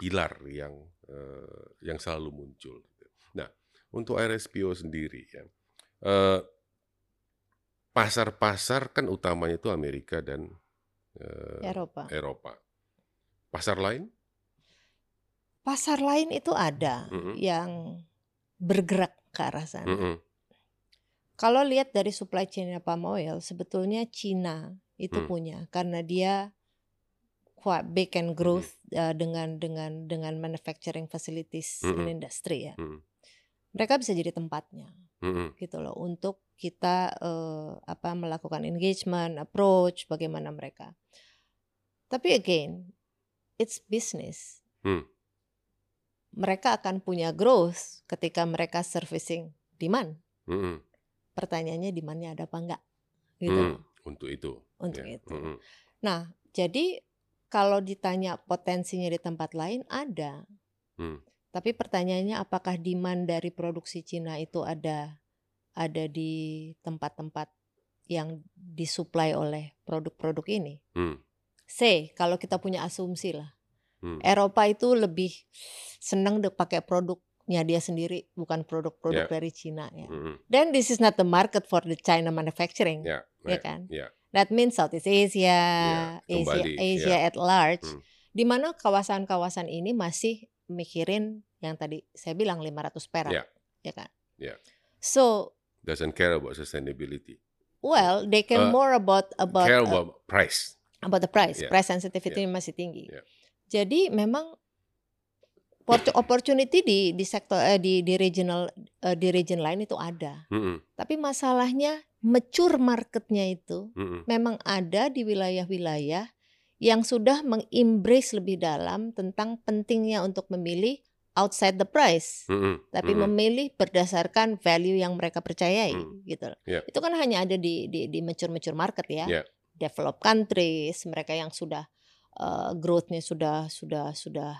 pilar 0.00 0.40
yang 0.48 0.72
eh, 1.06 1.64
yang 1.84 2.00
selalu 2.00 2.30
muncul? 2.32 2.80
gitu. 2.80 3.06
Nah, 3.36 3.48
untuk 3.92 4.16
RSPO 4.16 4.72
sendiri 4.72 5.28
ya. 5.28 5.44
eh, 6.08 6.40
pasar-pasar 7.92 8.94
kan 8.94 9.10
utamanya 9.10 9.58
itu 9.58 9.68
Amerika 9.74 10.22
dan 10.22 10.46
eh, 11.18 11.60
Eropa. 11.66 12.06
Eropa. 12.08 12.52
Pasar 13.50 13.76
lain? 13.80 14.06
Pasar 15.68 16.00
lain 16.00 16.32
itu 16.32 16.56
ada 16.56 17.12
Mm-mm. 17.12 17.36
yang 17.36 18.00
bergerak 18.56 19.12
ke 19.36 19.44
arah 19.44 19.68
sana. 19.68 19.84
Mm-mm. 19.84 20.16
Kalau 21.36 21.60
lihat 21.60 21.92
dari 21.92 22.08
supply 22.08 22.48
chain 22.48 22.72
palm 22.80 23.04
oil, 23.04 23.44
sebetulnya 23.44 24.08
Cina 24.08 24.72
itu 24.96 25.20
Hmm. 25.20 25.28
punya 25.28 25.58
karena 25.68 26.00
dia 26.00 26.56
quite 27.52 27.84
big 27.92 28.10
and 28.16 28.32
growth 28.32 28.80
uh, 28.96 29.12
dengan 29.12 29.60
dengan 29.60 30.08
dengan 30.08 30.40
manufacturing 30.40 31.04
facilities 31.04 31.84
in 31.84 32.00
Mm-mm. 32.00 32.16
industry 32.16 32.72
ya. 32.72 32.74
Mm-mm. 32.80 33.04
Mereka 33.76 34.00
bisa 34.00 34.16
jadi 34.16 34.32
tempatnya 34.32 34.88
Mm-mm. 35.20 35.52
gitu 35.60 35.84
loh 35.84 35.92
untuk 36.00 36.40
kita 36.56 37.12
eh, 37.20 37.70
apa 37.86 38.16
melakukan 38.16 38.64
engagement, 38.64 39.38
approach 39.38 40.08
bagaimana 40.08 40.48
mereka. 40.50 40.96
Tapi 42.08 42.34
again, 42.34 42.90
it's 43.60 43.78
business. 43.84 44.64
Hmm. 44.80 45.04
Mereka 46.38 46.78
akan 46.78 47.02
punya 47.02 47.34
growth 47.34 48.06
ketika 48.06 48.46
mereka 48.46 48.86
servicing 48.86 49.50
demand. 49.74 50.22
Mm-mm. 50.46 50.78
Pertanyaannya 51.34 51.90
demandnya 51.90 52.38
ada 52.38 52.46
apa 52.46 52.58
enggak? 52.62 52.82
Gitu 53.42 53.54
Mm. 53.54 53.76
Untuk 54.06 54.28
itu. 54.30 54.52
untuk 54.78 55.04
ya. 55.04 55.18
itu. 55.18 55.34
Mm-mm. 55.34 55.58
Nah, 56.00 56.30
jadi 56.54 57.02
kalau 57.50 57.80
ditanya 57.82 58.38
potensinya 58.38 59.08
di 59.10 59.18
tempat 59.18 59.52
lain 59.56 59.82
ada. 59.88 60.44
Hmm. 61.00 61.20
Tapi 61.48 61.72
pertanyaannya 61.72 62.36
apakah 62.38 62.76
demand 62.76 63.24
dari 63.26 63.48
produksi 63.48 64.04
Cina 64.04 64.36
itu 64.36 64.62
ada 64.62 65.18
ada 65.72 66.04
di 66.06 66.70
tempat-tempat 66.84 67.48
yang 68.08 68.40
disuplai 68.54 69.32
oleh 69.32 69.72
produk-produk 69.88 70.44
ini? 70.48 70.80
Hmm. 70.92 71.18
Say 71.64 72.12
kalau 72.16 72.36
kita 72.36 72.60
punya 72.60 72.84
asumsi 72.84 73.32
lah, 73.36 73.57
Hmm. 73.98 74.22
Eropa 74.22 74.62
itu 74.64 74.94
lebih 74.94 75.34
senang 75.98 76.38
deh 76.38 76.50
pakai 76.50 76.80
produknya 76.80 77.66
dia 77.66 77.82
sendiri 77.82 78.30
bukan 78.32 78.62
produk-produk 78.62 79.26
Ya. 79.26 79.30
dari 79.30 79.50
Cina 79.50 79.90
ya. 79.90 80.06
Hmm. 80.06 80.38
Then 80.46 80.70
this 80.70 80.88
is 80.88 80.98
not 80.98 81.18
the 81.18 81.26
market 81.26 81.66
for 81.66 81.82
the 81.82 81.98
China 81.98 82.30
manufacturing, 82.30 83.02
Ya, 83.02 83.26
ya 83.42 83.50
ya, 83.50 83.58
kan? 83.58 83.80
ya. 83.90 84.06
That 84.30 84.52
means 84.52 84.76
Southeast 84.76 85.08
Asia, 85.08 85.40
Ya, 85.40 85.58
Asia, 86.22 86.36
kembali, 86.46 86.72
Asia 86.76 87.16
ya. 87.16 87.26
at 87.26 87.34
large, 87.34 87.82
Hmm. 87.82 88.04
di 88.30 88.44
mana 88.44 88.70
kawasan-kawasan 88.72 89.66
ini 89.66 89.90
masih 89.90 90.46
mikirin 90.68 91.42
yang 91.58 91.74
tadi 91.74 92.04
saya 92.12 92.36
bilang 92.36 92.60
500 92.60 93.08
perak, 93.08 93.32
Ya. 93.32 93.44
ya 93.82 93.92
kan? 93.96 94.10
Ya. 94.38 94.54
So, 95.00 95.56
Doesn't 95.82 96.12
care 96.12 96.36
about 96.36 96.54
sustainability. 96.54 97.40
well, 97.80 98.22
they 98.22 98.42
care 98.42 98.68
Uh, 98.68 98.70
more 98.70 98.92
about 98.92 99.32
about 99.38 99.66
care 99.66 99.80
uh, 99.82 99.88
about 99.88 100.22
price. 100.26 100.76
about 101.00 101.18
the 101.18 101.30
price. 101.30 101.58
Yeah. 101.58 101.70
Price 101.70 101.88
sensitivity 101.88 102.44
masih 102.44 102.74
tinggi. 102.74 103.08
Yeah. 103.08 103.24
Jadi 103.68 104.08
memang 104.08 104.56
opportu- 105.84 106.14
opportunity 106.16 106.84
di 106.84 106.98
di 107.12 107.24
sektor 107.24 107.56
eh, 107.56 107.80
di 107.80 108.04
di 108.04 108.20
regional 108.20 108.68
eh, 109.00 109.16
di 109.16 109.28
region 109.32 109.60
lain 109.60 109.84
itu 109.84 109.96
ada. 109.96 110.44
Hmm. 110.52 110.80
Tapi 110.92 111.16
masalahnya 111.16 112.04
mature 112.20 112.76
marketnya 112.76 113.48
itu 113.48 113.88
Hmm. 113.94 114.24
memang 114.26 114.60
ada 114.64 115.08
di 115.08 115.24
wilayah-wilayah 115.24 116.28
yang 116.78 117.02
sudah 117.02 117.42
mengembrace 117.42 118.36
lebih 118.36 118.60
dalam 118.60 119.10
tentang 119.10 119.58
pentingnya 119.66 120.22
untuk 120.22 120.46
memilih 120.52 121.02
outside 121.34 121.78
the 121.78 121.86
price, 121.86 122.46
Hmm. 122.50 122.82
tapi 122.90 123.14
Hmm. 123.14 123.30
memilih 123.30 123.70
berdasarkan 123.78 124.58
value 124.58 124.98
yang 124.98 125.14
mereka 125.14 125.38
percayai, 125.38 125.94
Hmm. 125.94 126.22
gitu. 126.26 126.50
Ya. 126.66 126.82
Itu 126.86 126.98
kan 126.98 127.14
hanya 127.14 127.46
ada 127.46 127.54
di 127.54 127.86
di 127.86 128.10
di 128.10 128.18
mature-mature 128.22 128.74
market 128.74 129.06
ya, 129.06 129.26
Ya. 129.30 129.42
developed 129.74 130.18
countries, 130.18 131.06
mereka 131.06 131.34
yang 131.34 131.54
sudah 131.54 131.86
uh, 132.38 132.72
growth-nya 132.78 133.20
sudah 133.20 133.66
sudah 133.68 134.14
sudah 134.14 134.54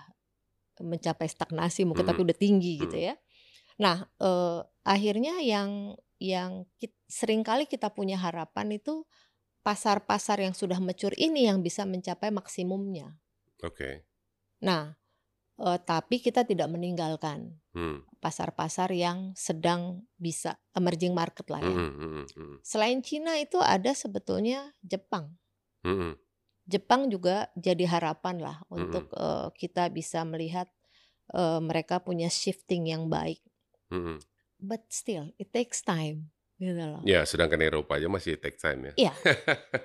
mencapai 0.79 1.27
stagnasi 1.27 1.83
mungkin 1.83 2.07
Hmm. 2.07 2.11
tapi 2.15 2.23
udah 2.23 2.37
tinggi 2.39 2.79
gitu 2.79 2.95
Hmm. 2.95 3.07
ya. 3.11 3.15
Nah, 3.79 4.07
eh, 4.19 4.59
akhirnya 4.83 5.39
yang 5.43 5.95
yang 6.19 6.67
kit, 6.79 6.91
sering 7.07 7.43
kali 7.47 7.63
kita 7.63 7.91
punya 7.95 8.19
harapan 8.19 8.75
itu 8.75 9.07
pasar-pasar 9.63 10.39
yang 10.43 10.51
sudah 10.55 10.79
mature 10.83 11.15
ini 11.15 11.47
yang 11.47 11.63
bisa 11.63 11.83
mencapai 11.87 12.31
maksimumnya. 12.31 13.15
Oke. 13.63 14.07
Nah, 14.63 14.95
eh, 15.59 15.79
tapi 15.83 16.19
kita 16.23 16.43
tidak 16.47 16.67
meninggalkan 16.71 17.59
Hmm. 17.75 18.03
pasar-pasar 18.23 18.91
yang 18.95 19.31
sedang 19.35 20.07
bisa 20.19 20.59
emerging 20.75 21.11
market 21.15 21.47
lah 21.51 21.59
ya. 21.63 21.75
Hmm. 21.75 21.91
Hmm. 21.95 22.25
Hmm. 22.35 22.55
Selain 22.63 22.99
Cina 23.03 23.35
itu 23.39 23.59
ada 23.59 23.91
sebetulnya 23.95 24.75
Jepang. 24.83 25.35
Hmm. 25.83 26.15
Jepang 26.69 27.09
juga 27.09 27.49
jadi 27.57 27.89
harapan 27.89 28.37
lah 28.37 28.57
Hmm. 28.69 28.85
untuk 28.85 29.09
eh, 29.11 29.47
kita 29.57 29.89
bisa 29.89 30.21
melihat 30.23 30.69
eh, 31.29 31.59
mereka 31.59 31.97
punya 31.99 32.29
shifting 32.29 32.85
yang 32.85 33.09
baik. 33.09 33.41
Hmm. 33.89 34.21
But 34.57 34.85
still, 34.89 35.33
it 35.35 35.49
takes 35.49 35.81
time. 35.81 36.29
Gitu 36.59 36.75
loh. 36.75 36.99
Ya, 37.07 37.23
sedangkan 37.23 37.63
Eropa 37.63 37.95
aja 37.95 38.05
masih 38.05 38.35
take 38.35 38.59
time 38.59 38.91
ya. 38.91 39.07
Iya. 39.07 39.13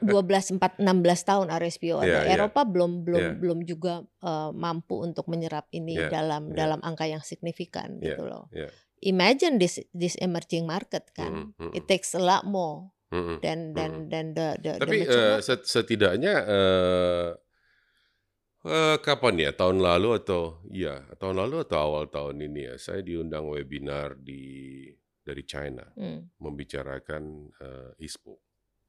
12 0.03 0.59
4 0.59 0.83
16 0.83 0.83
tahun 1.23 1.47
RSPO 1.49 2.03
ada. 2.03 2.07
Iya, 2.07 2.21
iya. 2.27 2.33
Eropa 2.35 2.67
belum 2.67 3.07
belum 3.07 3.23
Iya. 3.23 3.33
belum 3.39 3.59
juga 3.63 3.95
eh, 4.03 4.51
mampu 4.51 4.99
untuk 5.01 5.31
menyerap 5.31 5.71
ini 5.71 5.95
Iya, 5.97 6.11
dalam 6.11 6.51
iya. 6.51 6.67
dalam 6.67 6.81
angka 6.83 7.07
yang 7.07 7.23
signifikan 7.23 7.99
Iya, 7.99 8.19
gitu 8.19 8.23
loh. 8.27 8.51
iya. 8.51 8.69
Imagine 9.05 9.61
this 9.61 9.79
this 9.93 10.17
emerging 10.19 10.65
market 10.65 11.13
kan. 11.13 11.53
Hmm. 11.55 11.69
Hmm. 11.69 11.73
It 11.73 11.87
takes 11.87 12.17
a 12.17 12.23
lot 12.23 12.43
more 12.43 12.91
Than 13.13 13.77
than 13.77 14.11
than 14.11 14.27
the 14.35 14.59
the, 14.59 14.71
the 14.77 14.81
Tapi 14.83 14.97
market. 15.07 15.45
set- 15.45 15.69
setidaknya 15.69 16.35
eh, 16.47 17.31
eh, 18.67 18.97
kapan 18.99 19.35
ya? 19.39 19.51
Tahun 19.55 19.79
lalu 19.79 20.19
atau 20.19 20.63
ya 20.73 21.05
tahun 21.21 21.37
lalu 21.45 21.63
atau 21.63 21.79
awal 21.79 22.05
tahun 22.11 22.43
ini 22.51 22.73
ya 22.73 22.75
saya 22.81 23.01
diundang 23.05 23.47
webinar 23.49 24.17
di 24.19 24.89
dari 25.25 25.41
China 25.49 25.85
Hmm, 25.97 26.29
membicarakan 26.37 27.23
eh, 27.57 27.93
ISPO 28.05 28.35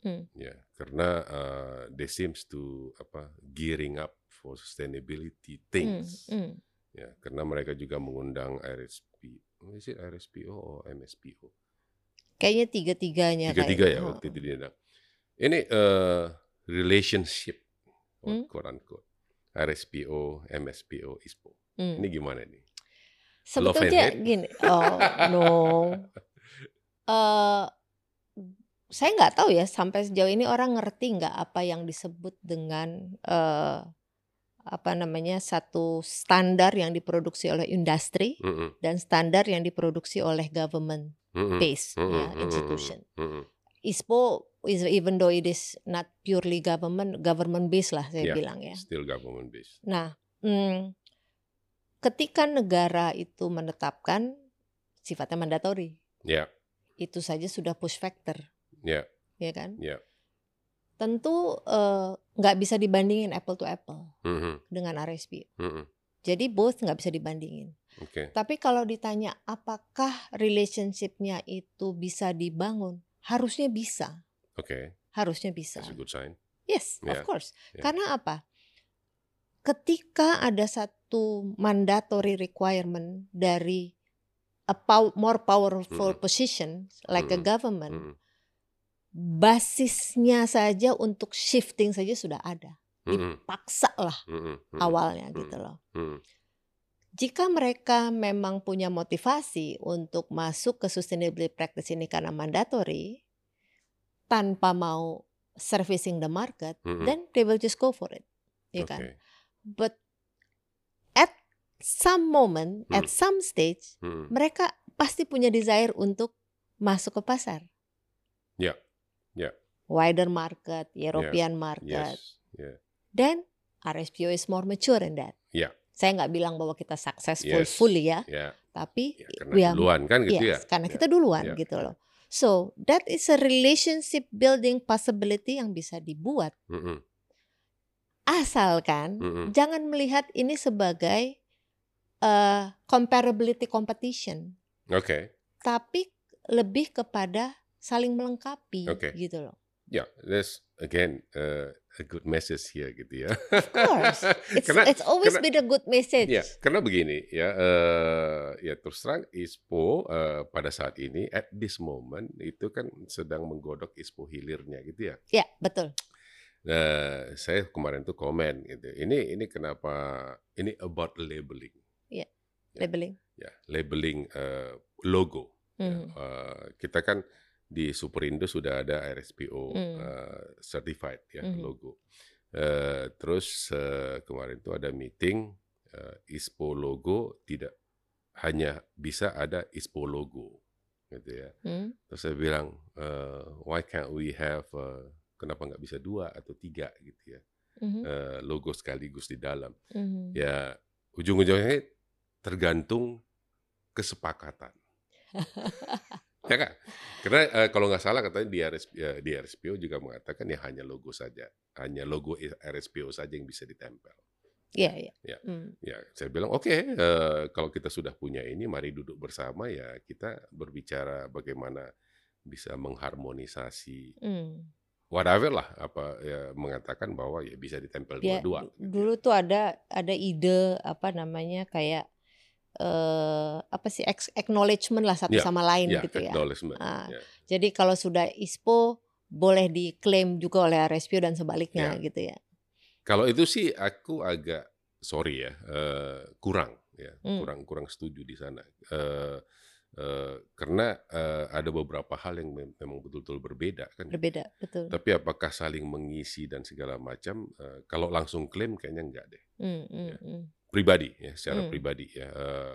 hmm, 0.04 0.22
ya 0.36 0.56
karena 0.76 1.10
eh, 1.24 1.84
they 1.96 2.10
seems 2.12 2.44
to 2.44 2.92
apa 3.00 3.32
gearing 3.56 3.96
up 3.96 4.20
for 4.28 4.60
sustainability 4.60 5.64
things. 5.72 6.28
Hmm. 6.28 6.60
ya 6.92 7.12
karena 7.20 7.44
mereka 7.44 7.72
juga 7.76 8.00
mengundang 8.00 8.56
RSP 8.64 9.40
is 9.76 9.88
it 9.88 10.00
RSPO 10.00 10.52
or 10.56 10.80
MSPO 10.88 11.48
Kayaknya 12.36 12.66
tiga-tiganya 12.68 13.48
tiga-tiga 13.52 13.86
ya 13.86 13.92
kayak- 13.98 14.06
waktu 14.06 14.26
itu 14.28 14.40
dia 14.40 14.56
bilang. 14.58 14.76
Ini 15.36 15.60
eh, 15.66 16.26
relationship 16.68 17.58
Hmm? 18.26 18.50
quote 18.50 18.66
unquote 18.66 19.06
RSPO, 19.54 20.50
MSPO, 20.50 21.22
ISPO. 21.22 21.50
Hmm. 21.78 22.02
Ini 22.02 22.08
gimana 22.10 22.42
nih? 22.42 22.58
Sebetulnya 23.46 24.10
gini, 24.18 24.48
oh 24.66 24.98
no, 25.30 25.46
Eh, 27.06 27.66
saya 28.90 29.12
nggak 29.14 29.38
tahu 29.38 29.54
ya 29.54 29.70
sampai 29.70 30.10
sejauh 30.10 30.26
ini 30.26 30.50
orang 30.50 30.74
ngerti 30.74 31.22
nggak 31.22 31.30
apa 31.30 31.62
yang 31.62 31.86
disebut 31.86 32.34
dengan 32.42 33.14
eh, 33.22 33.80
apa 34.66 34.98
namanya 34.98 35.38
satu 35.38 36.02
standar 36.02 36.74
yang 36.74 36.90
diproduksi 36.90 37.54
oleh 37.54 37.70
industri 37.70 38.42
Mm-mm, 38.42 38.82
dan 38.82 38.98
standar 38.98 39.46
yang 39.46 39.62
diproduksi 39.62 40.26
oleh 40.26 40.50
government 40.50 41.14
base 41.62 41.94
mm-mm, 41.94 42.10
ya 42.10 42.28
mm-mm, 42.34 42.44
institution. 42.50 43.00
mm-mm. 43.14 43.44
ISPO 43.86 44.50
is 44.66 44.82
even 44.90 45.22
though 45.22 45.30
it 45.30 45.46
is 45.46 45.78
not 45.86 46.10
purely 46.26 46.58
government 46.58 47.22
government 47.22 47.70
based 47.70 47.94
lah 47.94 48.10
saya 48.10 48.34
Yeah. 48.34 48.38
bilang 48.42 48.66
ya. 48.66 48.74
Still 48.74 49.06
government 49.06 49.54
based. 49.54 49.78
Nah, 49.86 50.18
hmm, 50.42 50.98
ketika 52.02 52.50
negara 52.50 53.14
itu 53.14 53.46
menetapkan 53.50 54.34
sifatnya 55.06 55.38
mandatori, 55.38 55.94
Ya, 56.26 56.50
itu 56.98 57.22
saja 57.22 57.46
sudah 57.46 57.78
push 57.78 58.02
factor, 58.02 58.50
ya, 58.82 59.06
ya 59.38 59.52
kan? 59.54 59.78
ya. 59.78 60.02
Tentu 60.96 61.36
eh, 61.62 62.12
nggak 62.16 62.56
bisa 62.56 62.76
dibandingin 62.76 63.32
apple 63.32 63.56
to 63.56 63.64
apple 63.64 64.16
Mhm, 64.22 64.64
dengan 64.68 64.96
RSP. 64.98 65.48
mhm. 65.58 65.84
Jadi 66.22 66.46
both 66.48 66.82
nggak 66.82 66.98
bisa 66.98 67.10
dibandingin. 67.10 67.76
Oke. 68.02 68.32
Tapi 68.32 68.58
kalau 68.58 68.82
ditanya 68.82 69.38
apakah 69.46 70.10
relationship-nya 70.34 71.46
itu 71.46 71.94
bisa 71.94 72.32
dibangun, 72.32 73.00
harusnya 73.24 73.68
bisa, 73.68 74.26
Oke, 74.56 74.98
harusnya 75.12 75.52
bisa. 75.52 75.80
that's 75.80 75.94
a 75.94 75.96
good 75.96 76.10
sign. 76.10 76.34
Yes, 76.66 76.98
of 77.00 77.14
Yeah, 77.14 77.24
course. 77.24 77.54
yeah. 77.72 77.86
Karena 77.86 78.10
apa? 78.12 78.42
Ketika 79.62 80.42
ada 80.42 80.66
satu 80.66 81.54
mandatory 81.58 82.38
requirement 82.38 83.26
dari 83.30 83.94
a 84.66 84.74
pow- 84.74 85.14
more 85.14 85.42
powerful 85.42 86.14
Mm. 86.14 86.20
position 86.20 86.70
like 87.06 87.30
a 87.30 87.38
Mm. 87.38 87.46
government, 87.46 87.96
Mhm, 87.96 88.14
basisnya 89.16 90.44
saja 90.44 90.92
untuk 90.92 91.32
shifting 91.32 91.96
saja 91.96 92.12
sudah 92.12 92.44
ada. 92.44 92.76
mhm, 93.08 93.48
Paksa 93.48 93.94
lah 93.96 94.18
mhm, 94.28 94.76
mhm, 94.76 94.80
awalnya 94.82 95.32
gitu 95.32 95.56
loh. 95.56 95.80
Jika 97.16 97.48
mereka 97.48 98.12
memang 98.12 98.60
punya 98.60 98.92
motivasi 98.92 99.80
untuk 99.80 100.28
masuk 100.28 100.84
ke 100.84 100.92
sustainability 100.92 101.48
practice 101.48 101.96
ini 101.96 102.12
karena 102.12 102.34
mandatory, 102.36 103.24
tanpa 104.28 104.76
mau 104.76 105.24
servicing 105.56 106.20
the 106.20 106.28
market, 106.28 106.76
then 107.08 107.24
they 107.32 107.48
will 107.48 107.56
just 107.56 107.80
go 107.80 107.96
for 107.96 108.12
it. 108.12 108.28
Ya 108.76 108.84
kan? 108.84 109.16
But 109.64 109.96
at 111.16 111.32
some 111.80 112.28
moment, 112.28 112.92
Hmm. 112.92 113.00
at 113.00 113.08
some 113.08 113.40
stage, 113.40 113.96
mereka 114.28 114.76
pasti 115.00 115.24
punya 115.24 115.48
desire 115.48 115.96
untuk 115.96 116.36
masuk 116.76 117.24
ke 117.24 117.32
pasar. 117.32 117.64
Ya, 118.60 118.76
ya. 119.36 119.52
Wider 119.86 120.32
market, 120.32 120.90
European 120.98 121.54
market. 121.54 122.18
Yes, 122.18 122.42
yeah. 122.58 122.76
Then 123.14 123.46
RSPO 123.86 124.34
is 124.34 124.50
more 124.50 124.66
mature 124.66 125.06
in 125.06 125.14
that. 125.22 125.38
Ya. 125.54 125.70
Saya 125.94 126.18
nggak 126.18 126.34
bilang 126.34 126.58
bahwa 126.58 126.74
kita 126.74 126.98
successful 126.98 127.62
Yes. 127.64 127.78
fully 127.78 128.10
ya, 128.10 128.26
Ya, 128.26 128.52
tapi 128.74 129.16
ya, 129.16 129.30
karena 129.40 129.54
we 129.54 129.62
are 129.62 129.72
duluan 129.78 130.02
kan 130.10 130.26
gitu 130.26 130.42
ya. 130.42 130.58
yes, 130.58 130.66
karena 130.66 130.90
Ya, 130.90 130.94
kita 130.98 131.06
duluan 131.08 131.44
ya, 131.46 131.56
gitu 131.56 131.78
ya. 131.80 131.86
loh. 131.88 131.96
So 132.28 132.74
that 132.82 133.06
is 133.08 133.30
a 133.30 133.38
relationship 133.38 134.26
building 134.34 134.82
possibility 134.84 135.62
yang 135.62 135.72
bisa 135.72 136.02
dibuat. 136.02 136.52
Mhm, 136.68 137.00
Asalkan 138.26 139.22
mhm. 139.22 139.44
jangan 139.54 139.86
melihat 139.86 140.26
ini 140.34 140.58
sebagai 140.58 141.38
uh, 142.26 142.74
comparability 142.90 143.70
competition, 143.70 144.58
Oke. 144.90 145.38
tapi 145.62 146.10
lebih 146.50 146.90
kepada 146.90 147.54
saling 147.86 148.18
melengkapi 148.18 148.90
Oke. 148.90 149.14
gitu 149.14 149.46
loh. 149.46 149.56
Yeah, 149.86 150.10
that's 150.26 150.66
again 150.82 151.22
uh, 151.38 151.70
a 151.70 152.04
good 152.04 152.26
message 152.26 152.74
here 152.74 152.90
gitu 152.90 153.30
ya. 153.30 153.38
Of 153.54 153.70
course, 153.70 154.26
it's 154.58 154.66
karena 154.66 154.90
it's 154.90 155.06
always 155.06 155.30
karena 155.30 155.46
been 155.46 155.58
a 155.62 155.66
good 155.70 155.86
message. 155.86 156.26
ya 156.26 156.42
karena 156.58 156.82
begini 156.82 157.22
ya 157.30 157.54
eh, 157.54 158.48
ya 158.66 158.74
terus 158.82 159.06
terang 159.06 159.30
ISPO 159.30 160.10
eh, 160.10 160.42
pada 160.50 160.74
saat 160.74 160.98
ini 160.98 161.30
at 161.30 161.46
this 161.54 161.78
moment 161.78 162.34
itu 162.42 162.74
kan 162.74 162.90
sedang 163.06 163.46
menggodok 163.46 163.94
ISPO 163.94 164.26
hilirnya 164.26 164.82
gitu 164.82 165.14
ya. 165.14 165.16
Ya, 165.30 165.46
betul. 165.62 165.94
Nah, 166.66 167.38
saya 167.38 167.70
kemarin 167.70 168.02
tuh 168.02 168.18
komen 168.18 168.66
gitu. 168.66 168.90
Ini 168.90 169.38
ini 169.38 169.46
kenapa 169.46 169.94
ini 170.58 170.74
about 170.82 171.14
labeling 171.22 171.78
Ya, 172.10 172.26
Ya. 172.74 172.82
labeling. 172.82 173.14
ya, 173.38 173.54
labeling 173.70 174.26
eh, 174.34 174.74
logo. 175.06 175.54
ya. 175.78 175.94
Mhm. 175.94 176.06
Eh, 176.10 176.66
kita 176.82 177.06
kan 177.06 177.22
di 177.66 177.92
Superindo 177.92 178.46
sudah 178.46 178.86
ada 178.86 179.02
RSPO 179.10 179.64
Hmm. 179.74 179.98
eh, 180.00 180.46
certified 180.62 181.22
ya 181.34 181.44
Mhm. 181.44 181.60
logo. 181.60 182.00
Eh, 182.56 183.12
terus 183.18 183.74
eh, 183.74 184.22
kemarin 184.24 184.62
tuh 184.62 184.78
ada 184.78 184.94
meeting 184.94 185.52
eh, 185.92 186.36
ISPO 186.36 186.72
logo 186.72 187.42
tidak 187.44 187.74
hanya 188.44 188.80
bisa 188.94 189.32
ada 189.32 189.64
ISPO 189.72 190.04
logo 190.06 190.60
gitu 191.10 191.32
ya. 191.32 191.50
Hmm. 191.64 191.96
Terus 192.08 192.20
saya 192.22 192.36
bilang 192.36 192.76
eh, 192.96 193.44
why 193.64 193.82
can't 193.82 194.12
we 194.12 194.32
have 194.32 194.68
eh, 194.72 195.08
kenapa 195.36 195.68
nggak 195.68 195.84
bisa 195.84 195.98
dua 196.00 196.32
atau 196.32 196.56
tiga 196.56 196.92
gitu 197.00 197.36
ya 197.36 197.42
Mhm. 197.84 198.02
eh, 198.08 198.40
logo 198.44 198.72
sekaligus 198.72 199.28
di 199.28 199.36
dalam. 199.36 199.76
Mhm. 199.92 200.32
Ya 200.32 200.80
ujung-ujungnya 201.12 201.84
tergantung 202.40 203.20
kesepakatan. 203.92 204.72
ya 206.52 206.58
kan? 206.58 206.72
Karena 207.26 207.42
eh, 207.50 207.68
kalau 207.74 207.90
nggak 207.90 208.04
salah 208.04 208.22
katanya 208.22 208.48
di, 208.48 208.60
RS, 208.62 208.86
ya, 208.94 209.12
di 209.22 209.32
RSPO 209.34 209.76
juga 209.78 209.98
mengatakan 209.98 210.46
ya 210.46 210.60
hanya 210.66 210.84
logo 210.86 211.10
saja, 211.10 211.50
hanya 211.82 212.06
logo 212.06 212.38
RSPO 212.62 213.10
saja 213.10 213.34
yang 213.34 213.46
bisa 213.50 213.66
ditempel. 213.66 214.14
Iya, 214.76 214.92
iya. 215.00 215.14
Ya. 215.24 215.38
Hmm. 215.48 215.72
Ya, 215.80 215.98
saya 216.12 216.28
bilang 216.28 216.52
oke, 216.52 216.68
eh, 216.68 217.44
kalau 217.56 217.72
kita 217.72 217.88
sudah 217.88 218.12
punya 218.12 218.44
ini, 218.44 218.68
mari 218.68 218.92
duduk 218.92 219.16
bersama 219.16 219.72
ya 219.72 219.96
kita 220.04 220.52
berbicara 220.52 221.32
bagaimana 221.32 221.88
bisa 222.46 222.78
mengharmonisasi 222.78 224.22
Hmm. 224.22 224.70
whatever 225.10 225.50
lah 225.50 225.66
apa 225.82 226.22
ya 226.22 226.40
mengatakan 226.54 227.18
bahwa 227.18 227.42
ya 227.42 227.58
bisa 227.58 227.82
ditempel 227.82 228.22
dua-dua. 228.22 228.68
du- 228.68 228.74
ya. 228.78 228.86
dulu 228.86 229.14
tuh 229.18 229.34
ada 229.34 229.74
ada 229.90 230.14
ide 230.14 230.78
apa 230.86 231.10
namanya 231.10 231.66
kayak 231.66 232.06
eh 232.80 233.58
apa 233.62 233.88
sih 233.88 234.04
acknowledgement 234.36 235.06
lah 235.08 235.16
satu 235.16 235.36
Ya, 235.36 235.44
sama 235.44 235.64
lain 235.64 235.90
Ya, 235.96 236.04
gitu 236.04 236.20
ya. 236.24 236.32
acknowledgement. 236.36 236.80
Ah, 236.80 237.08
ya. 237.08 237.20
Jadi 237.56 237.72
kalau 237.72 237.96
sudah 237.96 238.28
ISPO 238.36 239.00
boleh 239.26 239.68
diklaim 239.72 240.38
juga 240.38 240.68
oleh 240.68 240.80
RSPO 240.86 241.24
dan 241.24 241.34
sebaliknya 241.36 241.96
Ya. 241.96 242.04
gitu 242.04 242.20
ya. 242.30 242.38
Kalau 243.06 243.30
itu 243.30 243.46
sih 243.46 243.70
aku 243.72 244.26
agak 244.26 244.66
sorry 244.98 245.46
ya, 245.46 245.54
eh, 245.70 246.22
kurang 246.42 246.74
ya, 246.98 247.14
Hmm. 247.22 247.38
kurang 247.42 247.60
kurang 247.64 247.86
setuju 247.86 248.26
di 248.26 248.34
sana. 248.34 248.66
Eh, 248.90 249.38
eh, 249.96 250.36
karena 250.58 250.98
eh, 251.14 251.46
ada 251.54 251.70
beberapa 251.70 252.18
hal 252.18 252.42
yang 252.42 252.50
mem- 252.52 252.74
memang 252.82 253.00
betul-betul 253.06 253.38
berbeda 253.40 253.86
kan. 253.94 254.10
Berbeda, 254.10 254.50
betul. 254.58 254.90
Tapi 254.90 255.10
apakah 255.14 255.54
saling 255.54 255.86
mengisi 255.86 256.50
dan 256.50 256.66
segala 256.66 256.98
macam? 256.98 257.46
eh, 257.62 257.86
kalau 257.86 258.10
langsung 258.10 258.50
klaim 258.50 258.74
kayaknya 258.76 259.04
enggak 259.06 259.26
deh. 259.32 259.44
Hmm, 259.62 259.84
hmm, 259.88 260.08
Ya. 260.10 260.18
Pribadi 260.76 261.10
ya, 261.16 261.32
secara 261.34 261.64
Hmm. 261.64 261.72
pribadi 261.72 262.06
ya. 262.12 262.28
Eh, 262.28 262.74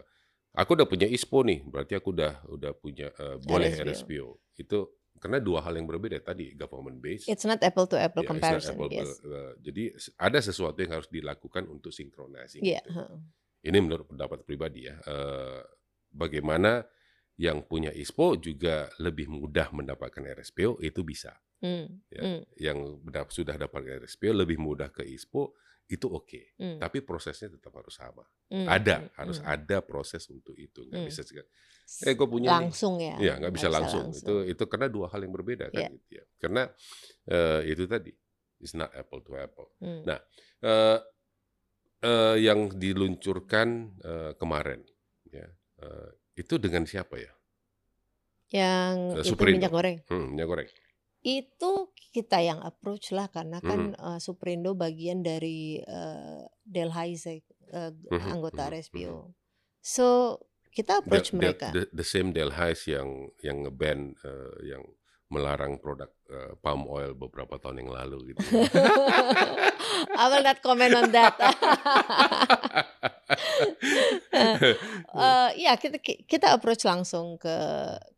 aku 0.56 0.70
udah 0.72 0.88
punya 0.88 1.04
ISPO 1.04 1.44
nih, 1.44 1.60
berarti 1.62 1.92
aku 1.94 2.08
udah 2.10 2.32
udah 2.48 2.72
punya 2.74 3.12
eh, 3.12 3.36
boleh 3.38 3.68
RSPO. 3.70 3.84
RSPO. 3.84 4.28
Itu 4.56 4.78
karena 5.20 5.36
dua 5.36 5.60
hal 5.60 5.76
yang 5.76 5.84
berbeda 5.84 6.16
tadi 6.24 6.56
government 6.56 6.96
based 6.96 7.28
It's 7.28 7.44
not 7.44 7.60
apple 7.60 7.84
to 7.84 8.00
apple 8.00 8.24
not 8.24 8.30
comparison. 8.32 8.72
apple, 8.72 8.88
yes. 8.88 9.20
uh, 9.20 9.52
jadi 9.60 9.92
ada 10.16 10.40
sesuatu 10.40 10.80
yang 10.80 10.96
harus 10.96 11.12
dilakukan 11.12 11.68
untuk 11.68 11.92
sinkronasi. 11.92 12.64
Iya, 12.64 12.80
gitu. 12.80 12.96
heeh. 12.96 13.20
Ini 13.68 13.78
menurut 13.84 14.08
pendapat 14.08 14.48
pribadi 14.48 14.88
ya. 14.88 14.96
eh, 14.96 15.60
bagaimana 16.08 16.88
yang 17.36 17.64
punya 17.64 17.92
ISPO 17.92 18.36
juga 18.36 18.88
lebih 18.96 19.28
mudah 19.28 19.68
mendapatkan 19.72 20.24
RSPO 20.24 20.80
itu 20.80 21.04
bisa. 21.04 21.36
Hmm, 21.60 22.00
Ya. 22.08 22.20
hmm, 22.24 22.40
Yang 22.56 22.78
sudah 23.28 23.56
dapat 23.56 24.00
RSPO 24.00 24.32
lebih 24.32 24.56
mudah 24.56 24.88
ke 24.88 25.04
ISPO 25.04 25.52
itu 25.90 26.06
oke. 26.06 26.54
hmm, 26.54 26.78
Tapi 26.78 26.98
prosesnya 27.02 27.50
tetap 27.50 27.74
harus 27.74 27.98
sama. 27.98 28.22
hmm, 28.50 28.66
ada, 28.70 28.96
hmm, 29.02 29.10
harus 29.18 29.38
hmm. 29.42 29.50
ada 29.50 29.78
proses 29.82 30.22
untuk 30.30 30.54
itu. 30.54 30.86
Nggak 30.86 31.02
Hmm. 31.02 31.08
bisa 31.10 31.22
juga. 31.26 31.42
Eh, 32.06 32.14
gua 32.14 32.28
punya 32.30 32.48
nih. 32.54 32.56
langsung 32.62 32.94
ya. 33.02 33.14
Iya, 33.18 33.32
nggak 33.42 33.52
bisa 33.58 33.66
Nggak 33.66 33.76
langsung. 33.82 34.04
Itu 34.14 34.34
itu 34.46 34.64
karena 34.70 34.86
dua 34.86 35.06
hal 35.10 35.20
yang 35.26 35.34
berbeda 35.34 35.66
kan 35.68 35.82
Iya. 35.82 35.88
gitu 35.98 36.10
ya. 36.14 36.24
Karena 36.38 36.62
eh, 37.26 37.60
itu 37.66 37.82
tadi 37.90 38.10
it's 38.62 38.74
not 38.78 38.90
apple 38.94 39.18
to 39.26 39.34
apple. 39.34 39.74
Hmm. 39.82 40.02
Nah, 40.06 40.18
eh, 40.62 40.98
eh, 42.06 42.36
yang 42.38 42.70
diluncurkan 42.74 43.68
eh, 43.98 44.32
kemarin, 44.38 44.80
ya, 45.30 45.46
eh, 45.82 46.10
itu 46.38 46.54
dengan 46.62 46.86
siapa 46.86 47.18
ya? 47.18 47.32
Yang 48.50 48.96
Eh, 49.14 49.24
itu 49.30 49.42
minyak 49.46 49.70
goreng. 49.70 49.96
Hmm, 50.10 50.34
minyak 50.34 50.48
goreng. 50.50 50.68
Itu 51.22 51.79
kita 52.10 52.42
yang 52.42 52.58
approach 52.60 53.14
lah 53.14 53.30
karena 53.30 53.62
kan 53.62 53.94
Mhm. 53.94 53.98
eh, 53.98 54.18
Superindo 54.18 54.74
bagian 54.74 55.22
dari 55.22 55.78
eh, 55.78 56.42
Delhaize 56.60 57.40
eh, 57.70 57.92
Mhm, 58.10 58.28
anggota 58.28 58.66
mhm, 58.66 58.70
RSPO. 58.74 59.16
So 59.80 60.38
kita 60.70 61.00
approach 61.00 61.30
Del- 61.30 61.38
mereka. 61.38 61.70
the, 61.70 61.86
the 61.90 62.06
same 62.06 62.30
Delhaize 62.30 62.86
yang 62.86 63.30
yang 63.40 63.62
ngeban 63.62 64.14
eh, 64.20 64.74
yang 64.74 64.82
melarang 65.30 65.78
produk 65.78 66.10
eh, 66.26 66.58
palm 66.58 66.90
oil 66.90 67.14
beberapa 67.14 67.54
tahun 67.56 67.86
yang 67.86 67.90
lalu 67.94 68.34
gitu. 68.34 68.42
ya. 68.42 68.66
I 70.20 70.24
will 70.26 70.42
not 70.42 70.58
comment 70.58 70.90
on 70.92 71.14
that. 71.14 71.34
Eh, 75.10 75.50
ya 75.66 75.74
kita 75.74 75.98
kita 76.02 76.54
approach 76.54 76.86
langsung 76.86 77.34
ke 77.34 77.56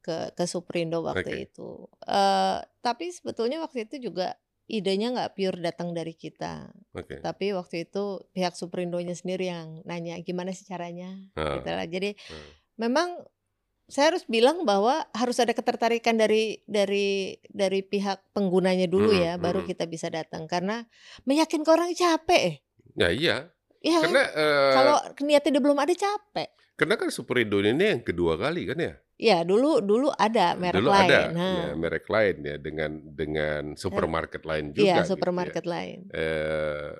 ke 0.04 0.36
ke 0.36 0.44
Superindo 0.44 1.00
waktu 1.00 1.24
Oke. 1.24 1.44
itu. 1.48 1.70
Eh, 2.04 2.58
tapi 2.84 3.08
sebetulnya 3.08 3.64
waktu 3.64 3.88
itu 3.88 4.12
juga 4.12 4.36
idenya 4.68 5.10
nggak 5.12 5.32
pure 5.34 5.58
datang 5.58 5.96
dari 5.96 6.12
kita. 6.12 6.68
Oke. 6.92 7.18
Tapi 7.24 7.56
waktu 7.56 7.88
itu 7.88 8.22
pihak 8.36 8.54
Superindonya 8.54 9.16
sendiri 9.16 9.48
yang 9.50 9.80
nanya 9.88 10.20
gimana 10.20 10.52
sih 10.52 10.68
caranya. 10.68 11.16
Ah, 11.34 11.58
Gitu 11.58 11.68
lah. 11.68 11.86
Jadi 11.88 12.10
ah. 12.14 12.48
memang 12.76 13.08
saya 13.92 14.14
harus 14.14 14.24
bilang 14.24 14.64
bahwa 14.64 15.04
harus 15.12 15.36
ada 15.42 15.52
ketertarikan 15.52 16.16
dari 16.16 16.64
dari 16.64 17.36
dari 17.52 17.84
pihak 17.84 18.32
penggunanya 18.32 18.88
dulu 18.88 19.12
Mhm, 19.12 19.20
ya, 19.20 19.32
baru 19.36 19.68
kita 19.68 19.84
bisa 19.84 20.08
datang 20.08 20.48
karena 20.48 20.88
meyakinkan 21.28 21.68
orang 21.68 21.92
capek. 21.92 22.64
Ya 22.96 23.08
iya, 23.12 23.36
Ya 23.82 23.98
kan? 23.98 24.02
karena 24.06 24.22
eh, 24.30 24.72
kalau 24.72 24.96
niatnya 25.20 25.50
dia 25.52 25.62
belum 25.62 25.78
ada 25.78 25.90
capek. 25.92 26.48
karena 26.72 26.94
kan 26.94 27.08
Superindo 27.10 27.58
ini 27.58 27.74
yang 27.74 28.02
kedua 28.02 28.34
kali 28.34 28.62
kan 28.64 28.78
ya. 28.78 28.94
Ya 29.18 29.38
dulu 29.42 29.78
dulu 29.78 30.10
ada 30.10 30.54
merek 30.54 30.82
Dulu 30.82 30.90
lain. 30.90 31.06
ada 31.06 31.20
Nah, 31.30 31.50
ya, 31.54 31.74
merek 31.74 32.06
lain 32.06 32.36
ya 32.42 32.56
dengan 32.58 32.90
dengan 33.04 33.62
supermarket 33.76 34.42
lain 34.42 34.70
juga. 34.70 34.82
iya 34.82 34.94
gitu 34.96 35.02
ya. 35.02 35.10
supermarket 35.10 35.64
lain. 35.64 35.98
Eh, 36.10 36.90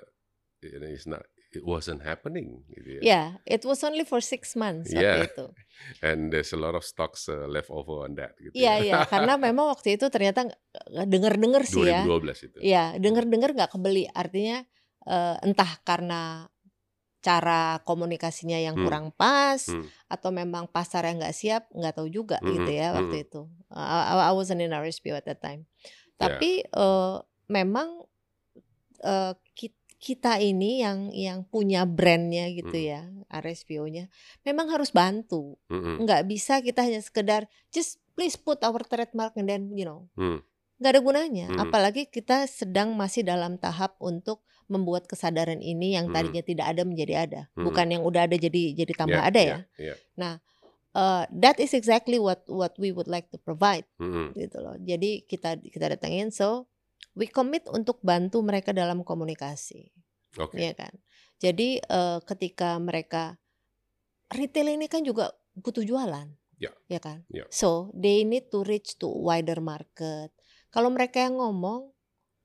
it's 0.87 1.03
not, 1.03 1.23
it 1.51 1.63
wasn't 1.63 1.99
happening 1.99 2.63
gitu 2.69 2.89
ya. 2.95 3.01
Ya, 3.01 3.23
it 3.43 3.63
was 3.63 3.83
only 3.83 4.03
for 4.03 4.23
six 4.23 4.55
months 4.55 4.87
waktu 4.89 5.03
Yeah. 5.03 5.27
itu. 5.27 5.45
And 6.07 6.31
there's 6.31 6.51
a 6.51 6.59
lot 6.59 6.73
of 6.73 6.83
stocks 6.83 7.27
uh, 7.27 7.43
left 7.45 7.67
over 7.67 8.07
on 8.07 8.15
that 8.15 8.39
gitu. 8.39 8.55
Iya 8.55 8.79
ya. 8.79 8.83
iya, 8.83 8.97
karena 9.03 9.35
memang 9.51 9.67
waktu 9.67 9.99
itu 9.99 10.07
ternyata 10.07 10.47
nggak- 10.47 11.07
dengar-dengar 11.07 11.63
sih 11.67 11.83
ya. 11.83 12.07
2012 12.07 12.47
itu. 12.47 12.57
Iya, 12.59 12.83
dengar-dengar 12.97 13.51
nggak 13.51 13.71
kebeli. 13.71 14.07
Artinya 14.07 14.63
eh, 15.03 15.35
entah 15.43 15.71
karena 15.83 16.47
cara 17.23 17.79
komunikasinya 17.81 18.59
yang 18.59 18.75
Hmm. 18.75 18.83
kurang 18.83 19.05
pas 19.09 19.63
Hmm. 19.63 19.87
atau 20.05 20.29
memang 20.29 20.67
pasar 20.67 21.07
yang 21.07 21.17
nggak 21.17 21.31
siap, 21.31 21.71
nggak 21.71 21.95
tahu 21.95 22.11
juga 22.11 22.35
Mm-mm, 22.37 22.51
gitu 22.53 22.71
ya 22.75 22.91
waktu 22.91 23.15
mm-mm. 23.15 23.25
itu. 23.25 23.41
I, 23.71 24.27
I- 24.27 24.35
wasn't 24.35 24.59
in 24.59 24.69
RSPO 24.69 25.15
at 25.15 25.25
that 25.25 25.39
time. 25.39 25.63
Ya. 26.19 26.27
Tapi 26.29 26.61
eh, 26.61 27.15
memang 27.47 28.03
eh, 29.01 29.33
ki- 29.53 29.75
kita 29.97 30.35
ini 30.37 30.83
yang 30.83 31.07
yang 31.09 31.47
punya 31.47 31.87
brandnya 31.87 32.51
gitu 32.51 32.75
Mm. 32.75 32.85
ya, 32.85 33.01
RSPO-nya, 33.31 34.11
memang 34.43 34.67
harus 34.67 34.91
bantu. 34.91 35.55
Mm-mm. 35.67 36.03
Nggak 36.03 36.27
bisa 36.27 36.59
kita 36.59 36.83
hanya 36.83 36.99
sekedar 36.99 37.47
just 37.69 38.03
please 38.13 38.35
put 38.35 38.59
our 38.61 38.83
trademark 38.83 39.33
and 39.35 39.47
then 39.47 39.71
you 39.71 39.83
know 39.83 40.05
Hmm. 40.13 40.43
nggak 40.77 40.91
ada 40.91 41.01
gunanya. 41.01 41.47
Mm. 41.49 41.59
Apalagi 41.61 42.03
kita 42.05 42.43
sedang 42.45 42.93
masih 42.93 43.23
dalam 43.23 43.55
tahap 43.55 43.95
untuk 43.97 44.43
membuat 44.67 45.05
kesadaran 45.05 45.59
ini 45.59 45.95
yang 45.95 46.09
Mm. 46.09 46.13
tadinya 46.13 46.43
tidak 46.43 46.65
ada 46.71 46.81
menjadi 46.83 47.13
ada, 47.25 47.41
Mm. 47.53 47.63
bukan 47.65 47.87
yang 47.89 48.03
udah 48.03 48.27
ada 48.27 48.35
jadi 48.35 48.61
jadi 48.73 48.93
tambah 48.95 49.21
Ya, 49.21 49.29
ada 49.29 49.41
ya, 49.41 49.57
ya. 49.77 49.95
ya. 50.15 50.33
Uh, 50.93 51.25
that 51.33 51.57
is 51.57 51.73
exactly 51.73 52.21
what 52.21 52.45
what 52.45 52.77
we 52.77 52.93
would 52.93 53.09
like 53.09 53.25
to 53.33 53.41
provide 53.41 53.81
Mm-mm. 53.97 54.29
gitu 54.37 54.61
loh. 54.61 54.77
Jadi 54.77 55.25
kita 55.25 55.57
kita 55.57 55.89
datangin 55.89 56.29
so 56.29 56.69
we 57.17 57.25
commit 57.25 57.65
untuk 57.65 57.97
bantu 58.05 58.45
mereka 58.45 58.69
dalam 58.77 59.01
komunikasi, 59.01 59.89
Oke. 60.37 60.61
ya 60.61 60.77
kan. 60.77 60.93
Jadi 61.41 61.81
eh, 61.81 62.19
ketika 62.29 62.77
mereka 62.77 63.41
retail 64.33 64.69
ini 64.73 64.85
kan 64.85 65.01
juga 65.01 65.33
butuh 65.53 65.81
jualan, 65.81 66.29
Ya. 66.61 66.69
ya 66.85 67.01
kan. 67.01 67.25
Ya. 67.29 67.45
So 67.49 67.89
they 67.93 68.21
need 68.21 68.53
to 68.53 68.61
reach 68.61 68.97
to 68.97 69.09
wider 69.09 69.61
market. 69.61 70.29
Kalau 70.69 70.89
mereka 70.89 71.21
yang 71.21 71.37
ngomong 71.37 71.92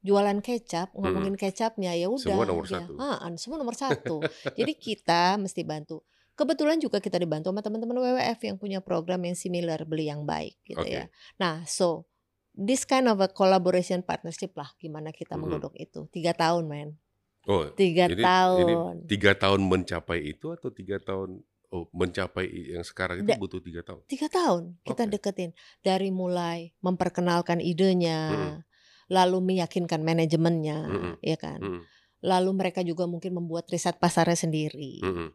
jualan 0.09 0.39
kecap, 0.41 0.89
Mhm. 0.91 0.99
ngomongin 0.99 1.37
kecapnya 1.37 1.93
ya 1.93 2.09
udah 2.09 2.25
Semua 2.25 2.45
nomor 2.45 2.65
dia, 2.65 2.81
satu. 2.81 2.93
semua 3.37 3.57
nomor 3.57 3.77
satu. 3.77 4.17
Jadi 4.57 4.73
kita 4.73 5.37
mesti 5.37 5.61
bantu. 5.63 6.01
Kebetulan 6.33 6.79
juga 6.79 6.97
kita 6.97 7.19
dibantu 7.19 7.51
sama 7.51 7.61
teman-teman 7.61 7.99
WWF 7.99 8.41
yang 8.41 8.57
punya 8.57 8.79
program 8.79 9.21
yang 9.21 9.35
similar 9.35 9.83
beli 9.83 10.07
yang 10.07 10.23
baik 10.23 10.57
gitu 10.65 10.81
Oke. 10.81 10.89
ya. 10.89 11.05
Nah, 11.37 11.67
so 11.67 12.07
this 12.51 12.83
kind 12.83 13.05
of 13.05 13.19
a 13.19 13.29
collaboration 13.29 14.01
partnership 14.01 14.55
lah 14.55 14.71
gimana 14.77 15.11
kita 15.11 15.35
Mhm. 15.35 15.41
menggodok 15.41 15.75
itu. 15.77 16.07
Tiga 16.09 16.33
tahun, 16.33 16.65
men. 16.65 16.95
Oh, 17.45 17.67
Tiga 17.71 18.07
ini 18.07 18.15
ini 18.15 18.23
tahun. 18.23 18.95
tiga 19.07 19.33
tahun 19.33 19.61
mencapai 19.63 20.21
itu 20.23 20.53
atau 20.53 20.69
tiga 20.69 20.99
tahun 20.99 21.41
oh 21.69 21.85
mencapai 21.91 22.45
yang 22.71 22.81
sekarang 22.83 23.21
itu 23.21 23.29
Da 23.29 23.37
butuh 23.37 23.59
tiga 23.59 23.81
tahun? 23.83 24.01
Tiga 24.07 24.29
tahun 24.29 24.63
kita 24.85 25.03
Oke. 25.05 25.13
deketin. 25.13 25.51
Dari 25.81 26.09
mulai 26.09 26.71
memperkenalkan 26.79 27.59
idenya, 27.59 28.21
Mhm. 28.31 28.57
Lalu 29.09 29.41
meyakinkan 29.41 30.05
manajemennya, 30.05 30.79
Mhm. 30.85 31.13
ya 31.25 31.37
kan. 31.37 31.61
Mhm. 31.61 31.81
Lalu 32.19 32.51
mereka 32.53 32.81
juga 32.83 33.09
mungkin 33.09 33.33
membuat 33.35 33.69
riset 33.73 33.97
pasarnya 33.97 34.37
sendiri. 34.37 35.01
Mhm. 35.01 35.29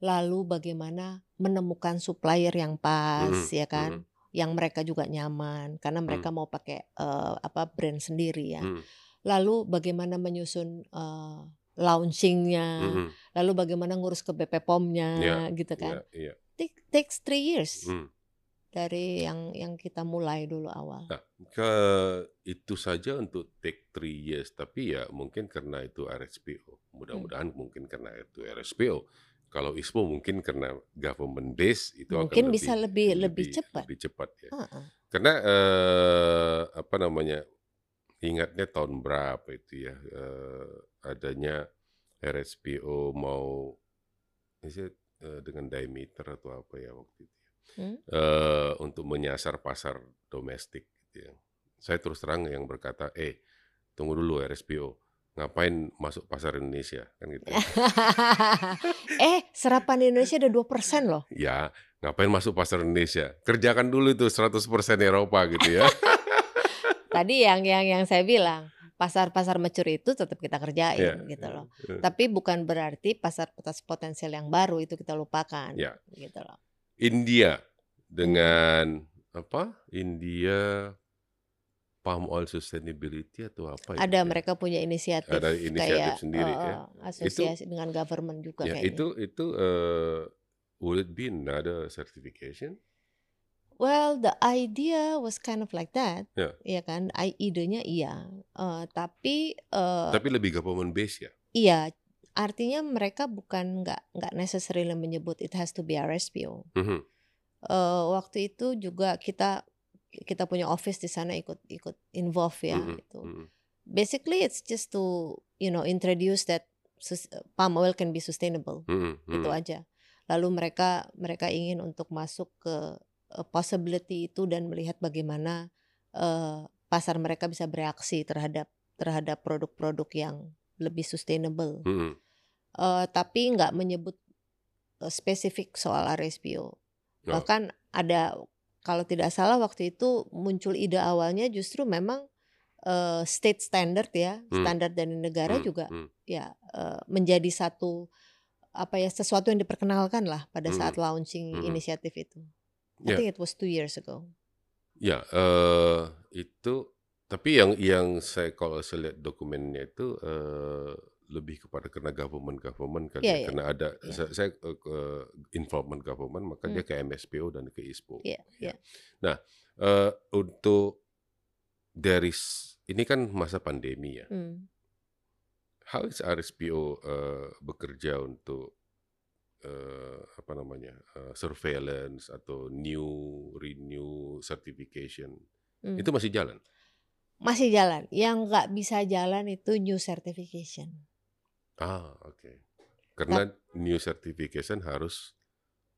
Lalu 0.00 0.38
bagaimana 0.48 1.20
menemukan 1.36 2.00
supplier 2.00 2.52
yang 2.52 2.74
pas, 2.76 3.30
Mhm. 3.30 3.52
ya 3.52 3.66
Mhm. 3.66 3.72
kan, 3.72 3.92
yang 4.30 4.50
mereka 4.54 4.80
juga 4.82 5.04
nyaman 5.06 5.76
karena 5.78 6.00
mereka 6.00 6.30
Mhm. 6.30 6.36
mau 6.36 6.46
pakai 6.46 6.86
eh, 6.86 7.34
apa 7.38 7.66
brand 7.70 7.98
sendiri 7.98 8.54
ya. 8.54 8.62
Mhm. 8.62 8.82
Lalu 9.26 9.54
bagaimana 9.68 10.16
menyusun 10.16 10.86
eh, 10.86 11.40
launchingnya, 11.80 12.68
Mhm. 12.82 13.08
lalu 13.36 13.50
bagaimana 13.54 13.94
ngurus 13.96 14.20
ke 14.20 14.32
BP 14.32 14.60
POM-nya, 14.60 15.10
Iya, 15.18 15.36
gitu 15.54 15.74
kan. 15.76 16.02
iya. 16.12 16.34
Take, 16.56 16.76
takes 16.92 17.20
three 17.20 17.40
years 17.40 17.84
Mhm. 17.86 18.08
Dari 18.70 19.26
yang 19.26 19.50
yang 19.50 19.74
kita 19.74 20.06
mulai 20.06 20.46
dulu 20.46 20.70
awal. 20.70 21.10
Nah, 21.10 21.20
ke 21.50 21.70
itu 22.46 22.78
saja 22.78 23.18
untuk 23.18 23.58
take 23.58 23.90
three 23.90 24.14
years, 24.14 24.54
tapi 24.54 24.94
ya 24.94 25.10
mungkin 25.10 25.50
karena 25.50 25.82
itu 25.82 26.06
RSPO. 26.06 26.72
Hmm. 26.78 27.02
Mudah-mudahan 27.02 27.50
mungkin 27.50 27.90
karena 27.90 28.14
itu 28.14 28.46
RSPO. 28.46 29.10
Kalau 29.50 29.74
ISPO 29.74 30.06
mungkin 30.06 30.46
karena 30.46 30.78
government 30.94 31.58
base 31.58 31.98
itu 31.98 32.14
akan 32.14 32.30
Mungkin 32.30 32.54
bisa 32.54 32.78
lebih 32.78 33.18
lebih 33.18 33.18
lebih 33.18 33.26
lebih 33.26 33.46
cepat. 33.58 33.82
lebih 33.82 33.98
cepat 33.98 34.30
ya. 34.46 34.50
Heeh. 34.54 34.84
Karena 35.10 35.32
eh, 35.42 36.62
apa 36.70 36.96
namanya? 37.02 37.42
Ingatnya 38.20 38.68
tahun 38.68 39.00
berapa 39.00 39.48
itu 39.50 39.90
ya 39.90 39.96
eh, 39.96 40.74
adanya 41.02 41.66
RSPO 42.22 43.16
mau 43.16 43.74
is 44.62 44.76
it, 44.78 44.94
eh, 45.24 45.40
dengan 45.42 45.66
diameter 45.66 46.36
atau 46.38 46.54
apa 46.54 46.78
ya 46.78 46.94
waktu 46.94 47.26
itu. 47.26 47.39
Hmm? 47.78 47.96
Eh, 48.02 48.72
untuk 48.82 49.06
menyasar 49.06 49.62
pasar 49.62 50.00
domestik 50.26 50.84
gitu 51.10 51.26
ya. 51.30 51.32
Saya 51.80 51.96
terus 52.02 52.20
terang 52.20 52.44
yang 52.44 52.68
berkata, 52.68 53.08
"Eh, 53.16 53.40
tunggu 53.96 54.18
dulu 54.18 54.42
RSPO. 54.44 54.98
Ngapain 55.38 55.88
masuk 55.96 56.28
pasar 56.28 56.58
Indonesia?" 56.60 57.08
Kan 57.16 57.32
gitu. 57.32 57.46
ya. 57.48 57.56
eh, 59.32 59.48
serapan 59.54 59.96
di 60.02 60.06
Indonesia 60.12 60.36
ada 60.36 60.50
2% 60.52 61.02
loh. 61.08 61.24
Ya, 61.32 61.72
ngapain 62.04 62.28
masuk 62.28 62.52
pasar 62.52 62.84
Indonesia? 62.84 63.32
Kerjakan 63.46 63.88
dulu 63.88 64.12
itu 64.12 64.28
100% 64.28 65.00
Eropa 65.00 65.46
gitu 65.48 65.80
ya. 65.80 65.86
Tadi 67.14 67.42
yang 67.42 67.64
yang 67.64 67.82
yang 67.86 68.04
saya 68.06 68.22
bilang, 68.22 68.70
pasar-pasar 69.00 69.56
mature 69.56 69.96
itu 69.96 70.12
tetap 70.12 70.36
kita 70.36 70.60
kerjain 70.60 71.24
gitu 71.24 71.46
iya, 71.48 71.56
loh. 71.56 71.72
iya. 71.88 72.04
Tapi 72.04 72.28
bukan 72.28 72.68
berarti 72.68 73.16
pasar-pasar 73.16 73.88
potensial 73.88 74.36
yang 74.36 74.52
baru 74.52 74.76
itu 74.84 75.00
kita 75.00 75.16
lupakan 75.16 75.72
Ya. 75.72 75.96
gitu 76.12 76.44
loh. 76.44 76.60
India 77.00 77.58
dengan 78.06 79.08
apa? 79.32 79.72
India 79.88 80.92
palm 82.00 82.28
oil 82.32 82.48
sustainability 82.48 83.44
atau 83.48 83.68
apa 83.72 83.96
ya? 83.96 84.04
Ada 84.04 84.20
ya? 84.20 84.28
mereka 84.28 84.52
punya 84.56 84.80
inisiatif 84.80 85.32
Ada 85.32 85.52
inisiatif 85.52 86.16
kayak 86.16 86.16
sendiri 86.20 86.52
eh, 86.52 86.64
ya. 86.64 86.76
asosiasi 87.04 87.64
dengan 87.68 87.88
government 87.92 88.40
juga 88.44 88.64
Ya, 88.68 88.76
kayaknya. 88.76 88.88
itu 88.92 89.06
itu 89.20 89.44
eh, 89.56 90.20
will 90.80 91.00
it 91.00 91.12
be 91.12 91.28
another 91.28 91.88
certification? 91.92 92.80
Well, 93.80 94.20
the 94.20 94.36
idea 94.44 95.16
was 95.16 95.40
kind 95.40 95.64
of 95.64 95.72
like 95.72 95.96
that, 95.96 96.28
Ya. 96.36 96.52
ya 96.60 96.84
kan? 96.84 97.08
Idenya 97.16 97.80
iya, 97.80 98.28
Eh, 98.52 98.84
tapi 98.92 99.56
eh, 99.56 100.10
Tapi 100.12 100.28
lebih 100.28 100.52
government 100.60 100.92
base 100.92 101.24
ya. 101.24 101.32
iya, 101.56 101.88
artinya 102.34 102.80
mereka 102.84 103.26
bukan 103.26 103.82
nggak 103.82 104.00
nggak 104.14 104.32
necessarily 104.34 104.94
menyebut 104.94 105.38
it 105.42 105.54
has 105.54 105.74
to 105.74 105.82
be 105.82 105.98
RSPO. 105.98 106.68
Mhm. 106.76 107.02
Eh, 107.60 108.04
waktu 108.16 108.48
itu 108.52 108.72
juga 108.80 109.20
kita 109.20 109.68
kita 110.10 110.48
punya 110.48 110.66
office 110.66 110.98
di 110.98 111.06
sana 111.12 111.36
ikut 111.38 111.60
ikut 111.70 111.96
involve 112.16 112.56
ya 112.64 112.80
Mhm, 112.80 112.96
itu. 112.98 113.20
mhm. 113.20 113.44
Basically 113.84 114.40
it's 114.42 114.64
just 114.64 114.90
to 114.94 115.36
you 115.60 115.68
know 115.68 115.84
introduce 115.84 116.48
that 116.48 116.66
palm 117.56 117.76
oil 117.80 117.92
can 117.96 118.12
be 118.12 118.20
sustainable 118.20 118.84
Mhm, 118.88 119.12
itu 119.28 119.48
mhm. 119.48 119.58
aja. 119.60 119.78
Lalu 120.30 120.48
mereka 120.56 121.10
mereka 121.16 121.52
ingin 121.52 121.84
untuk 121.84 122.08
masuk 122.08 122.48
ke 122.64 122.96
eh, 123.36 123.46
possibility 123.52 124.32
itu 124.32 124.48
dan 124.48 124.72
melihat 124.72 124.96
bagaimana 124.98 125.68
eh, 126.16 126.64
pasar 126.90 127.20
mereka 127.20 127.46
bisa 127.46 127.68
bereaksi 127.70 128.24
terhadap 128.26 128.66
terhadap 128.98 129.40
produk-produk 129.44 130.08
yang 130.12 130.36
lebih 130.80 131.04
sustainable. 131.04 131.84
Mhm. 131.84 132.16
Eh, 132.80 133.06
tapi 133.12 133.52
nggak 133.54 133.72
menyebut 133.76 134.16
eh, 135.00 135.12
spesifik 135.12 135.76
soal 135.76 136.08
RSPO. 136.16 136.64
Oh. 136.66 136.76
Bahkan 137.28 137.70
ada 137.92 138.34
kalau 138.80 139.04
tidak 139.04 139.28
salah 139.30 139.60
waktu 139.60 139.92
itu 139.92 140.24
muncul 140.32 140.72
ide 140.72 140.96
awalnya 140.96 141.46
justru 141.52 141.84
memang 141.84 142.26
eh, 142.80 143.22
state 143.28 143.60
standard 143.60 144.08
ya, 144.16 144.40
Hmm. 144.48 144.64
standar 144.64 144.88
dari 144.88 145.12
negara 145.12 145.60
Hmm, 145.60 145.64
juga 145.64 145.86
hmm. 145.92 146.08
ya 146.24 146.56
eh, 146.72 147.00
menjadi 147.06 147.50
satu 147.52 148.08
apa 148.72 149.02
ya 149.02 149.10
sesuatu 149.10 149.50
yang 149.50 149.58
diperkenalkan 149.60 150.24
lah 150.24 150.46
pada 150.54 150.70
saat 150.72 150.94
Hmm. 150.96 151.04
launching 151.04 151.60
Hmm. 151.60 151.66
inisiatif 151.68 152.14
itu. 152.16 152.40
I 153.04 153.12
Ya. 153.12 153.16
think 153.16 153.28
it 153.32 153.38
was 153.40 153.52
two 153.52 153.68
years 153.68 153.96
ago. 154.00 154.28
Ya, 154.96 155.24
eh, 155.32 156.02
itu 156.32 156.92
tapi 157.30 157.62
yang 157.62 157.78
yang 157.78 158.18
saya 158.18 158.50
kalau 158.52 158.82
saya 158.82 159.06
lihat 159.08 159.22
dokumennya 159.22 159.86
itu 159.86 160.18
eh, 160.18 160.92
lebih 161.30 161.62
kepada 161.62 161.86
karena 161.86 162.10
government 162.10 162.58
government 162.58 163.06
kan 163.14 163.22
Iya, 163.22 163.30
ya, 163.30 163.36
iya. 163.38 163.46
karena 163.46 163.62
ada 163.70 163.88
Iya. 164.02 164.10
saya, 164.10 164.28
saya 164.34 164.48
ke 164.58 164.96
involvement 165.54 166.02
government 166.02 166.44
maka 166.50 166.66
Hmm. 166.66 166.74
dia 166.74 166.82
ke 166.82 166.98
MSPO 166.98 167.54
dan 167.54 167.70
ke 167.70 167.86
ISPO. 167.86 168.18
Iya, 168.26 168.42
Ya. 168.58 168.74
iya. 168.74 168.74
Nah, 169.22 169.36
eh, 169.78 170.10
untuk 170.34 171.06
dari 171.94 172.34
ini 172.90 173.02
kan 173.06 173.30
masa 173.30 173.62
pandemi 173.62 174.18
ya. 174.18 174.26
Hmm. 174.26 174.66
How 175.90 176.02
is 176.02 176.18
RSPO 176.18 176.82
eh, 177.02 177.48
bekerja 177.62 178.18
untuk 178.18 178.74
eh, 179.62 180.20
apa 180.34 180.52
namanya 180.56 180.98
eh, 181.14 181.32
surveillance 181.36 182.26
atau 182.26 182.66
new 182.66 183.06
renew 183.54 184.40
certification 184.42 185.36
Hmm. 185.80 185.94
itu 185.96 186.10
masih 186.10 186.28
jalan? 186.28 186.58
Masih 187.40 187.72
jalan. 187.72 188.04
Yang 188.12 188.36
nggak 188.46 188.66
bisa 188.70 189.02
jalan 189.04 189.48
itu 189.48 189.80
new 189.80 189.96
certification. 189.96 190.92
Ah, 191.80 192.12
oke. 192.22 192.60
Karena 193.16 193.48
new 193.74 193.96
certification 193.96 194.84
harus 194.84 195.32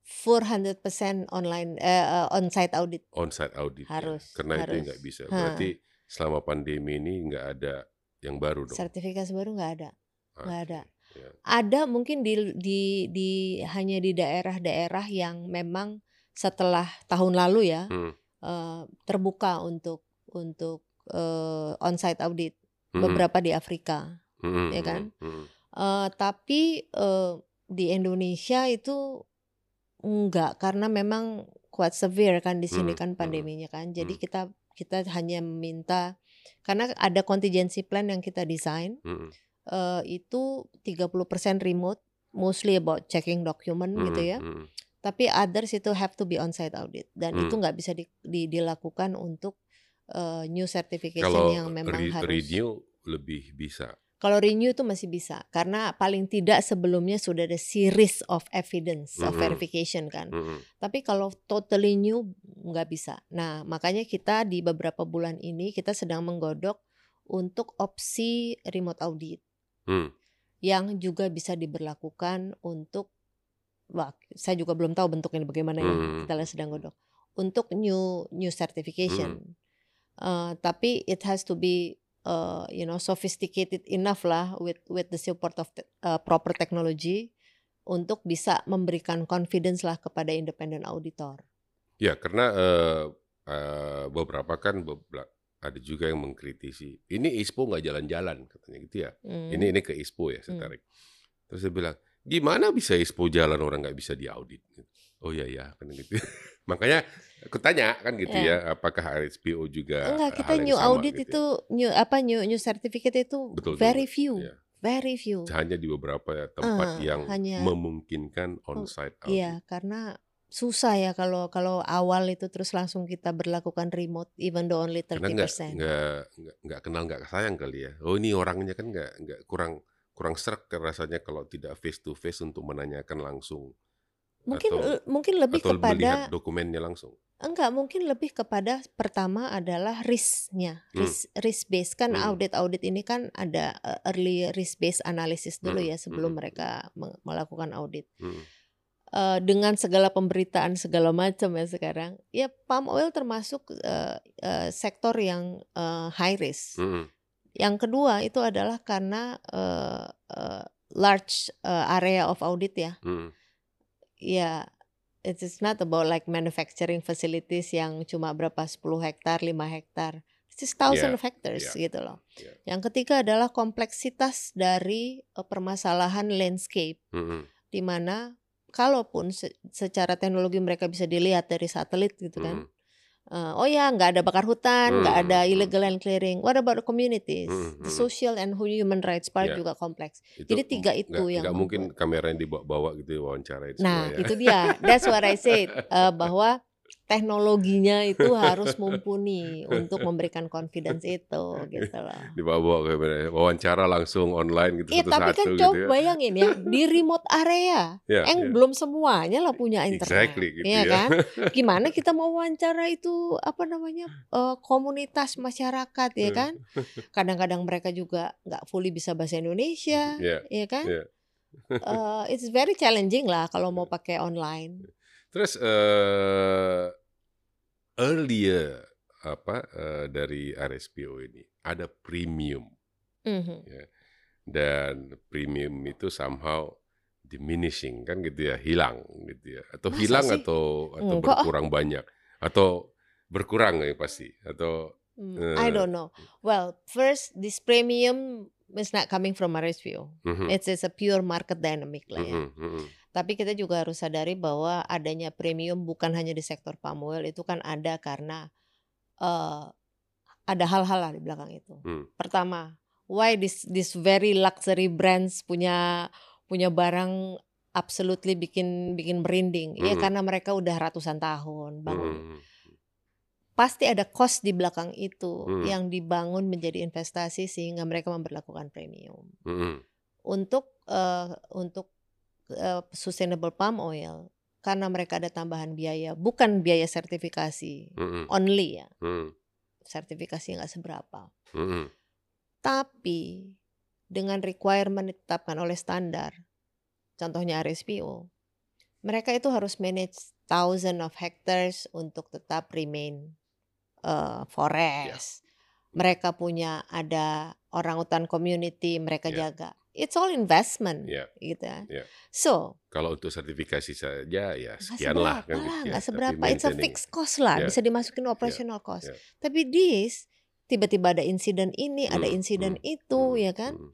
400% 0.03 1.31
online 1.31 1.79
eh, 1.79 1.87
eh, 2.05 2.27
on-site 2.31 2.75
audit. 2.75 3.03
on-site 3.15 3.55
audit. 3.55 3.87
ya. 3.87 3.99
Harus, 3.99 4.35
Karena 4.35 4.63
itu 4.63 4.71
harus. 4.71 4.83
nggak 4.87 5.01
bisa. 5.03 5.23
Ha. 5.27 5.31
Berarti 5.31 5.69
selama 6.07 6.43
pandemi 6.43 6.99
ini 6.99 7.31
nggak 7.31 7.47
ada 7.59 7.87
yang 8.23 8.39
baru 8.39 8.67
dong. 8.67 8.79
Sertifikasi 8.79 9.31
baru 9.31 9.51
nggak 9.55 9.73
ada. 9.79 9.91
nggak 10.33 10.61
ada. 10.71 10.81
ya. 11.13 11.29
Ada 11.45 11.81
mungkin 11.87 12.25
di 12.25 12.55
di 12.57 12.81
di 13.11 13.31
hanya 13.67 14.01
di 14.01 14.11
daerah-daerah 14.11 15.07
yang 15.07 15.45
memang 15.47 16.01
setelah 16.33 16.89
tahun 17.07 17.37
lalu 17.37 17.69
ya 17.69 17.85
Hmm. 17.87 18.17
eh, 18.43 18.83
terbuka 19.05 19.61
untuk 19.61 20.03
untuk 20.33 20.83
eh, 21.13 21.71
on-site 21.79 22.21
audit. 22.21 22.57
Hmm, 22.91 23.05
Beberapa 23.05 23.39
di 23.39 23.53
Afrika. 23.53 24.21
hmm, 24.41 24.69
ya 24.71 24.83
kan? 24.83 25.03
hmm. 25.17 25.45
Eh, 25.73 26.09
tapi 26.15 26.61
eh, 26.85 27.33
di 27.67 27.89
Indonesia 27.89 28.67
itu 28.67 29.23
enggak 30.03 30.59
karena 30.59 30.91
memang 30.91 31.47
quite 31.73 31.95
severe 31.95 32.43
kan 32.43 32.59
di 32.59 32.67
sini 32.67 32.93
Hmm, 32.93 32.99
kan 32.99 33.11
pandeminya 33.15 33.69
kan. 33.69 33.93
Jadi 33.93 34.17
hmm. 34.17 34.21
kita 34.21 34.41
kita 34.73 35.05
hanya 35.13 35.41
meminta 35.41 36.17
karena 36.61 36.91
ada 36.97 37.21
contingency 37.23 37.81
plan 37.81 38.09
yang 38.09 38.21
kita 38.21 38.43
desain 38.43 38.99
Hmm, 39.01 39.31
eh, 39.69 40.03
itu 40.11 40.67
30% 40.83 41.13
remote 41.61 42.01
mostly 42.33 42.75
about 42.75 43.07
checking 43.07 43.41
document 43.43 43.95
hmm, 43.95 44.05
gitu 44.11 44.23
ya. 44.27 44.39
hmm. 44.39 44.69
Tapi 45.01 45.27
others 45.27 45.73
itu 45.73 45.91
have 45.93 46.15
to 46.15 46.23
be 46.23 46.37
on-site 46.37 46.75
audit 46.75 47.09
dan 47.15 47.35
itu 47.37 47.51
Hmm. 47.51 47.61
nggak 47.61 47.75
bisa 47.75 47.93
di- 47.93 48.11
di- 48.21 48.47
dilakukan 48.47 49.15
untuk 49.15 49.59
eh, 50.11 50.45
new 50.51 50.67
certification 50.67 51.23
Kalau 51.23 51.53
yang 51.55 51.67
memang 51.71 52.01
re- 52.09 52.13
harus 52.15 52.29
renew 52.49 52.83
lebih 53.05 53.55
bisa. 53.55 53.95
kalau 54.23 54.39
renew 54.39 54.71
itu 54.71 54.87
masih 54.87 55.11
bisa 55.11 55.43
karena 55.51 55.99
paling 55.99 56.31
tidak 56.31 56.63
sebelumnya 56.63 57.19
sudah 57.19 57.43
ada 57.43 57.59
series 57.59 58.23
of 58.31 58.47
evidence 58.55 59.19
of 59.19 59.35
Mm-mm. 59.35 59.43
verification 59.43 60.07
kan. 60.07 60.31
Hmm, 60.31 60.63
Tapi 60.79 61.03
kalau 61.03 61.35
totally 61.51 61.99
new 61.99 62.31
nggak 62.63 62.87
bisa. 62.87 63.19
Nah 63.35 63.67
makanya 63.67 64.07
kita 64.07 64.47
di 64.47 64.63
beberapa 64.63 65.03
bulan 65.03 65.43
ini 65.43 65.75
kita 65.75 65.91
sedang 65.91 66.23
menggodok 66.23 66.79
untuk 67.27 67.75
opsi 67.83 68.55
remote 68.63 69.03
audit 69.03 69.43
Hmm. 69.91 70.15
yang 70.63 70.95
juga 71.03 71.27
bisa 71.27 71.59
diberlakukan 71.59 72.55
untuk 72.63 73.11
wah 73.91 74.15
saya 74.39 74.55
juga 74.55 74.79
belum 74.79 74.95
tahu 74.95 75.19
bentuknya 75.19 75.43
bagaimana 75.43 75.83
ya 75.83 75.91
Hmm. 75.91 76.23
kita 76.31 76.47
sedang 76.47 76.71
godok 76.71 76.95
untuk 77.35 77.67
new 77.75 78.31
new 78.31 78.53
certification 78.55 79.43
Eh, 80.23 80.53
tapi 80.63 81.03
it 81.11 81.27
has 81.27 81.43
to 81.43 81.59
be 81.59 81.99
uh, 82.31 82.63
you 82.71 82.87
know 82.87 83.03
sophisticated 83.03 83.83
enough 83.91 84.23
lah 84.23 84.55
with 84.63 84.79
with 84.87 85.11
the 85.11 85.19
support 85.19 85.59
of 85.59 85.67
te- 85.75 85.83
uh, 86.07 86.23
proper 86.23 86.55
technology 86.55 87.35
untuk 87.83 88.23
bisa 88.23 88.63
memberikan 88.71 89.27
confidence 89.27 89.83
lah 89.83 89.99
kepada 89.99 90.31
independent 90.31 90.87
auditor. 90.87 91.43
Ya, 91.99 92.15
karena 92.15 92.55
eh, 92.55 93.05
eh, 93.51 94.05
beberapa 94.15 94.55
kan 94.63 94.87
ada 95.63 95.79
juga 95.83 96.07
yang 96.07 96.23
mengkritisi. 96.23 97.03
Ini 97.11 97.43
ISPO 97.43 97.67
nggak 97.67 97.83
jalan-jalan 97.83 98.47
katanya 98.47 98.79
gitu 98.87 98.97
ya. 99.03 99.11
Hmm. 99.27 99.51
Ini 99.51 99.75
ini 99.75 99.81
ke 99.83 99.91
ISPO 99.91 100.31
ya 100.31 100.41
saya 100.47 100.55
Hmm. 100.55 100.63
tarik. 100.63 100.83
Terus 101.51 101.61
dia 101.67 101.75
bilang, 101.75 101.97
gimana 102.23 102.71
bisa 102.71 102.95
ISPO 102.95 103.27
jalan 103.27 103.59
orang 103.59 103.83
nggak 103.83 103.99
bisa 103.99 104.15
diaudit? 104.15 104.63
Oh 105.23 105.31
iya 105.31 105.47
ya 105.47 105.65
kan 105.75 105.87
gitu. 105.89 106.19
Makanya 106.71 107.03
aku 107.43 107.59
tanya 107.59 107.99
kan 107.99 108.15
gitu 108.15 108.35
Ya. 108.35 108.63
ya, 108.63 108.71
apakah 108.71 109.03
RSPO 109.19 109.67
juga 109.67 110.15
Enggak, 110.15 110.31
kita 110.37 110.51
hal 110.51 110.59
yang 110.59 110.65
new 110.65 110.77
sama 110.79 110.87
audit 110.95 111.15
gitu 111.15 111.23
ya? 111.23 111.27
itu 111.27 111.43
new 111.71 111.91
apa 111.91 112.17
new 112.19 112.41
new 112.43 112.59
certificate 112.59 113.19
itu 113.21 113.39
Betul, 113.55 113.75
very 113.75 114.07
betul. 114.07 114.15
few, 114.15 114.33
Iya. 114.39 114.55
very 114.79 115.15
few. 115.17 115.43
hanya 115.51 115.75
di 115.75 115.87
beberapa 115.87 116.31
tempat 116.49 116.89
Ah, 116.89 116.99
yang 116.99 117.27
hanya- 117.27 117.63
memungkinkan 117.63 118.63
on-site 118.65 119.19
audit. 119.21 119.31
Iya, 119.33 119.53
karena 119.65 120.15
susah 120.47 120.95
ya 120.95 121.11
kalau 121.15 121.49
kalau 121.49 121.81
awal 121.81 122.29
itu 122.29 122.45
terus 122.47 122.71
langsung 122.71 123.09
kita 123.09 123.33
berlakukan 123.33 123.89
remote 123.89 124.29
even 124.37 124.69
though 124.69 124.85
only 124.85 125.01
Karena 125.01 125.33
nggak 125.33 125.49
30%. 125.49 125.73
nggak 125.75 126.19
nggak 126.37 126.57
nggak 126.63 126.81
kenal 126.85 127.03
nggak 127.07 127.23
sayang 127.27 127.57
kali 127.57 127.89
ya. 127.89 127.93
Oh 128.03 128.15
ini 128.15 128.31
orangnya 128.31 128.77
kan 128.77 128.87
nggak 128.87 129.11
nggak 129.19 129.41
kurang 129.47 129.81
kurang 130.13 130.37
serak 130.37 130.69
rasanya 130.69 131.19
kalau 131.19 131.43
tidak 131.45 131.73
face 131.75 131.99
to 131.99 132.13
face 132.13 132.39
untuk 132.39 132.63
menanyakan 132.63 133.19
langsung 133.19 133.73
Mungkin 134.43 134.71
atau 134.75 134.87
eh, 134.99 135.01
mungkin 135.07 135.35
lebih 135.39 135.61
atau 135.63 135.79
melihat 135.79 136.27
kepada 136.27 136.33
dokumennya 136.33 136.81
langsung. 136.83 137.15
enggak, 137.43 137.75
mungkin 137.75 138.07
lebih 138.07 138.31
kepada 138.31 138.79
pertama 138.95 139.51
adalah 139.51 139.99
risk-nya, 140.07 140.87
Hmm. 140.95 141.03
risk 141.03 141.27
risk 141.43 141.67
based 141.67 141.95
kan 141.99 142.15
Hmm. 142.15 142.35
audit-audit 142.35 142.87
ini 142.87 143.03
kan 143.03 143.35
ada 143.35 143.75
eh, 143.83 143.99
early 144.15 144.47
risk 144.55 144.79
based 144.79 145.03
analysis 145.03 145.59
dulu 145.59 145.83
Hmm, 145.83 145.91
ya 145.91 145.97
sebelum 145.99 146.35
hmm. 146.35 146.39
mereka 146.39 146.69
melakukan 147.27 147.75
audit. 147.75 148.07
Hmm. 148.23 148.47
Eh, 149.13 149.39
dengan 149.45 149.77
segala 149.77 150.09
pemberitaan 150.09 150.73
segala 150.79 151.13
macam 151.13 151.53
ya 151.59 151.67
sekarang, 151.69 152.17
ya 152.33 152.49
palm 152.65 152.87
oil 152.89 153.11
termasuk 153.13 153.75
eh, 153.85 154.17
eh, 154.41 154.69
sektor 154.73 155.13
yang 155.19 155.61
eh, 155.75 156.09
high 156.15 156.39
risk. 156.39 156.79
Hmm. 156.79 157.11
Yang 157.53 157.85
kedua 157.85 158.25
itu 158.25 158.41
adalah 158.41 158.81
karena 158.81 159.37
eh, 159.53 160.07
eh, 160.33 160.65
large 160.97 161.53
eh, 161.61 161.95
area 161.99 162.25
of 162.25 162.41
audit 162.41 162.73
ya. 162.73 162.97
Hmm. 163.05 163.35
Ya, 164.23 164.71
it 165.27 165.43
is 165.43 165.59
not 165.59 165.83
about 165.83 166.07
like 166.07 166.31
manufacturing 166.31 167.03
facilities 167.03 167.75
yang 167.75 168.07
cuma 168.07 168.31
berapa 168.31 168.63
10 168.71 169.03
hektar, 169.03 169.43
5 169.43 169.67
hektar. 169.67 170.23
It 170.53 170.59
is 170.63 170.79
thousand 170.79 171.11
Yeah, 171.11 171.19
of 171.19 171.23
hectares 171.27 171.65
yeah, 171.67 171.91
gitu 171.91 171.99
loh. 172.05 172.19
yeah. 172.39 172.55
Yang 172.77 172.81
ketiga 172.93 173.27
adalah 173.27 173.51
kompleksitas 173.51 174.55
dari 174.55 175.21
eh, 175.25 175.47
permasalahan 175.47 176.31
landscape 176.31 177.03
Hmm. 177.11 177.45
di 177.69 177.81
mana 177.83 178.37
kalaupun 178.73 179.33
se- 179.37 179.53
secara 179.69 180.17
teknologi 180.17 180.57
mereka 180.63 180.89
bisa 180.89 181.05
dilihat 181.05 181.49
dari 181.51 181.69
satelit 181.69 182.17
gitu 182.17 182.41
kan. 182.41 182.65
Hmm. 182.65 182.72
Eh, 183.33 183.53
oh 183.55 183.65
ya, 183.71 183.87
nggak 183.89 184.19
ada 184.19 184.21
bakar 184.27 184.43
hutan, 184.45 185.01
nggak 185.01 185.15
Hmm, 185.15 185.25
ada 185.31 185.39
hmm. 185.47 185.53
illegal 185.55 185.81
land 185.87 185.99
clearing. 186.03 186.43
What 186.43 186.59
about 186.59 186.83
the 186.83 186.85
communities? 186.85 187.49
Hmm, 187.49 187.79
The 187.81 187.89
hmm. 187.89 188.01
social 188.03 188.35
and 188.35 188.59
human 188.59 188.99
rights 189.01 189.31
part 189.31 189.55
Ya. 189.55 189.57
juga 189.57 189.79
kompleks. 189.79 190.21
Itu 190.35 190.53
Jadi 190.53 190.63
tiga 190.67 190.93
itu 190.93 191.15
nggak, 191.15 191.31
yang 191.31 191.43
nggak 191.47 191.57
mungkin 191.57 191.81
yang 192.35 192.41
dibawa-bawa 192.43 192.99
gitu 192.99 193.23
wawancara 193.23 193.73
itu 193.73 193.79
Nah, 193.81 194.11
semua 194.11 194.15
ya. 194.19 194.21
itu 194.27 194.35
dia. 194.37 194.61
That's 194.83 195.07
what 195.07 195.23
I 195.23 195.39
said 195.39 195.71
eh, 195.97 196.13
bahwa 196.13 196.61
teknologinya 197.03 198.01
itu 198.03 198.33
harus 198.41 198.75
mumpuni 198.77 199.69
untuk 199.69 200.01
memberikan 200.01 200.49
confidence 200.49 201.05
itu 201.05 201.45
gitu 201.69 201.99
loh. 201.99 202.23
Dibawa-bawa 202.33 202.79
kamera 202.89 203.17
wawancara 203.29 203.85
langsung 203.85 204.33
online 204.33 204.81
gitu 204.81 204.97
Iya, 204.97 205.03
tapi 205.05 205.13
kan 205.13 205.47
satu-satu 205.47 205.61
coba 205.61 205.73
gitu 205.73 205.77
ya. 205.77 205.89
bayangin 205.89 206.33
ya 206.35 206.49
di 206.57 206.83
remote 206.87 207.27
area, 207.29 208.01
Ya, 208.07 208.23
yang 208.27 208.41
ya. 208.41 208.51
belum 208.51 208.73
semuanya 208.73 209.39
lah 209.41 209.53
punya 209.53 209.85
internet, 209.85 210.33
Exactly 210.33 210.49
gitu 210.57 210.65
Iya 210.65 210.81
ya. 210.81 210.89
kan? 210.89 211.09
Gimana 211.57 211.87
kita 211.91 212.11
mau 212.11 212.33
wawancara 212.33 212.89
itu 212.89 213.37
apa 213.39 213.63
namanya 213.65 214.09
eh, 214.31 214.57
komunitas 214.61 215.37
masyarakat 215.37 216.11
ya 216.15 216.29
Eh. 216.29 216.33
kan? 216.33 216.53
Kadang-kadang 217.11 217.61
mereka 217.63 217.93
juga 217.93 218.33
nggak 218.43 218.65
fully 218.65 218.89
bisa 218.89 219.13
bahasa 219.13 219.37
Indonesia, 219.37 220.17
Iya, 220.17 220.39
ya 220.49 220.67
kan? 220.67 220.87
iya. 220.87 221.05
Eh, 221.69 222.25
it's 222.33 222.49
very 222.49 222.73
challenging 222.73 223.29
lah 223.29 223.45
kalau 223.47 223.69
mau 223.69 223.85
pakai 223.85 224.17
online. 224.17 224.89
Terus 225.33 225.57
eh 225.57 226.87
earlier 227.99 228.85
apa 229.23 229.57
eh, 229.73 230.07
dari 230.11 230.51
RSPO 230.53 231.15
ini 231.23 231.43
ada 231.65 231.87
premium 231.87 232.67
Mhm. 233.23 233.63
dan 234.43 235.15
premium 235.31 235.79
itu 235.87 236.11
somehow 236.11 236.67
diminishing 237.23 238.03
kan 238.03 238.19
gitu 238.21 238.51
ya 238.51 238.59
hilang 238.59 239.07
gitu 239.31 239.57
ya 239.57 239.65
atau 239.71 239.89
Masa 239.95 240.01
hilang 240.03 240.27
sih? 240.27 240.43
atau 240.43 240.63
atau 240.99 241.17
Enggak 241.23 241.39
berkurang 241.39 241.67
banyak 241.71 242.05
atau 242.43 242.91
berkurang 243.31 243.81
ya 243.81 243.95
pasti 243.95 244.29
atau 244.43 244.93
Eh. 245.13 245.61
I 245.61 245.69
don't 245.69 245.93
know. 245.93 246.09
Well, 246.41 246.81
first 246.89 247.37
this 247.37 247.61
premium 247.61 248.49
is 248.73 248.97
not 248.97 249.13
coming 249.13 249.37
from 249.37 249.53
RSPO. 249.53 250.09
Mhm, 250.25 250.49
It's, 250.49 250.65
it's 250.67 250.83
a 250.83 250.91
pure 250.91 251.21
market 251.21 251.61
dynamic 251.61 252.09
lah 252.09 252.25
ya. 252.25 252.33
mhm, 252.33 252.49
mhm. 252.57 252.85
Tapi 253.13 253.37
kita 253.37 253.53
juga 253.53 253.85
harus 253.85 254.01
sadari 254.01 254.33
bahwa 254.33 254.81
adanya 254.89 255.29
premium 255.29 255.85
bukan 255.85 256.17
hanya 256.17 256.33
di 256.33 256.41
sektor 256.41 256.81
palm 256.81 257.05
oil 257.05 257.23
itu 257.29 257.45
kan 257.45 257.61
ada 257.61 258.01
karena 258.01 258.49
eh, 259.21 259.65
ada 260.49 260.65
hal-hal 260.67 260.99
lah 260.99 261.13
di 261.15 261.21
belakang 261.23 261.53
itu. 261.53 261.79
Hmm. 261.85 262.09
Pertama, 262.19 262.75
why 263.07 263.37
this 263.37 263.63
this 263.69 263.95
very 263.95 264.35
luxury 264.35 264.89
brands 264.91 265.45
punya 265.45 266.09
punya 266.49 266.73
barang 266.73 267.39
absolutely 267.73 268.37
bikin 268.37 268.99
bikin 268.99 269.21
merinding. 269.25 269.77
Ya 269.79 269.95
Mhm. 269.97 270.01
karena 270.03 270.21
mereka 270.25 270.53
udah 270.57 270.77
ratusan 270.77 271.21
tahun 271.21 271.85
bangun. 271.85 272.13
Mhm. 272.17 272.39
Pasti 273.53 273.85
ada 273.85 274.09
cost 274.09 274.41
di 274.41 274.57
belakang 274.57 274.97
itu 274.97 275.45
Hmm. 275.45 275.65
yang 275.69 275.83
dibangun 275.93 276.49
menjadi 276.49 276.81
investasi 276.89 277.45
sehingga 277.45 277.85
mereka 277.85 278.09
memperlakukan 278.09 278.73
premium. 278.73 279.29
Mhm. 279.45 279.85
Untuk 280.25 280.73
eh, 280.83 281.31
untuk 281.55 281.92
eh, 282.57 282.83
sustainable 282.93 283.53
palm 283.55 283.81
oil 283.81 284.31
karena 284.63 284.87
mereka 284.87 285.19
ada 285.19 285.27
tambahan 285.29 285.75
biaya, 285.75 286.15
bukan 286.15 286.63
biaya 286.63 286.87
sertifikasi 286.87 287.91
Mhm. 287.99 288.31
only 288.31 288.79
ya. 288.79 288.89
Mhm. 289.03 289.35
Sertifikasi 289.83 290.55
nggak 290.55 290.71
seberapa. 290.71 291.29
Mhm. 291.53 291.91
Tapi 292.63 293.51
dengan 294.07 294.39
requirement 294.39 295.11
ditetapkan 295.11 295.59
oleh 295.59 295.75
standar, 295.75 296.31
contohnya 297.19 297.59
RSPO, 297.59 298.31
mereka 299.03 299.35
itu 299.35 299.51
harus 299.51 299.83
manage 299.83 300.15
thousand 300.47 301.03
of 301.03 301.19
hectares 301.19 301.91
untuk 301.91 302.31
tetap 302.31 302.71
remain 302.71 303.35
uh, 304.07 304.47
forest. 304.47 305.43
Mereka 305.93 306.39
punya 306.39 306.87
ada 306.89 307.59
orang 307.75 307.99
hutan 307.99 308.25
community, 308.31 308.97
mereka 309.03 309.29
Ya. 309.29 309.51
jaga. 309.51 309.75
It's 309.93 310.17
all 310.17 310.33
investment, 310.33 311.05
Ya. 311.09 311.29
gitu. 311.37 311.69
Ya. 311.89 312.05
So 312.33 312.81
Kalau 312.89 313.17
untuk 313.17 313.29
sertifikasi 313.33 313.93
saja 313.93 314.57
ya 314.57 314.73
sekian 314.81 315.17
lah 315.17 315.45
kan 315.45 315.57
lah, 315.61 315.69
gitu 315.69 315.85
ya. 315.85 315.85
nggak 315.93 316.03
Tapi 316.03 316.09
seberapa. 316.09 316.43
It's 316.49 316.65
a 316.69 316.73
fixed 316.73 317.09
cost 317.13 317.37
lah, 317.41 317.61
Ya. 317.61 317.69
bisa 317.69 317.81
dimasukin 317.85 318.25
operational 318.29 318.81
cost. 318.81 319.13
ya. 319.13 319.17
Tapi 319.41 319.69
this 319.69 320.29
tiba-tiba 320.69 321.13
ada 321.13 321.21
insiden 321.25 321.73
ini, 321.77 322.09
ada 322.09 322.25
Hmm, 322.25 322.37
insiden 322.37 322.75
hmm, 322.81 322.85
itu, 322.89 323.23
Hmm, 323.37 323.41
ya 323.41 323.53
kan? 323.53 323.75
hmm. 323.77 323.93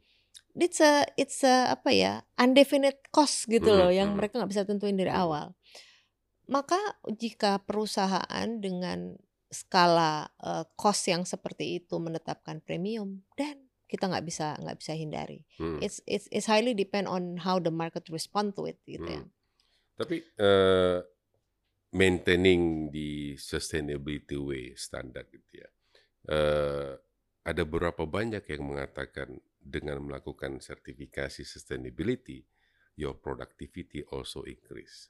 it's 0.59 0.82
a 0.82 1.07
it's 1.14 1.46
a 1.46 1.70
apa 1.70 1.94
ya 1.94 2.12
undefinite 2.34 2.99
cost 3.14 3.46
gitu 3.46 3.70
Mhm, 3.70 3.78
loh 3.78 3.90
yang 3.94 4.11
mhm. 4.11 4.18
mereka 4.18 4.42
nggak 4.42 4.51
bisa 4.51 4.66
tentuin 4.66 4.99
dari 4.99 5.11
Mhm. 5.11 5.18
awal. 5.22 5.46
Maka 6.49 6.80
jika 7.12 7.61
perusahaan 7.62 8.49
dengan 8.59 9.14
skala 9.53 10.28
eh, 10.42 10.64
cost 10.74 11.07
yang 11.09 11.22
seperti 11.24 11.78
itu 11.84 11.96
menetapkan 12.03 12.59
premium, 12.64 13.22
dan 13.36 13.68
kita 13.89 14.05
nggak 14.05 14.24
bisa 14.28 14.55
nggak 14.61 14.78
bisa 14.78 14.93
hindari. 14.93 15.41
Hmm. 15.57 15.80
It's 15.80 16.05
it's 16.05 16.28
it's 16.28 16.45
highly 16.45 16.76
depend 16.76 17.09
on 17.09 17.41
how 17.41 17.57
the 17.57 17.72
market 17.72 18.05
respond 18.12 18.53
to 18.61 18.68
it 18.68 18.76
gitu 18.84 19.09
ya. 19.09 19.24
Hmm. 19.24 19.32
Tapi 19.97 20.20
eh, 20.22 20.99
maintaining 21.97 22.93
di 22.93 23.34
sustainability 23.41 24.36
way 24.36 24.76
standar 24.76 25.24
gitu 25.32 25.64
ya. 25.64 25.68
Eh, 26.28 26.93
ada 27.49 27.62
berapa 27.64 28.05
banyak 28.05 28.45
yang 28.45 28.62
mengatakan 28.68 29.41
dengan 29.57 30.05
melakukan 30.05 30.61
sertifikasi 30.61 31.49
sustainability, 31.49 32.45
your 33.01 33.16
productivity 33.16 34.05
also 34.12 34.45
increase. 34.45 35.09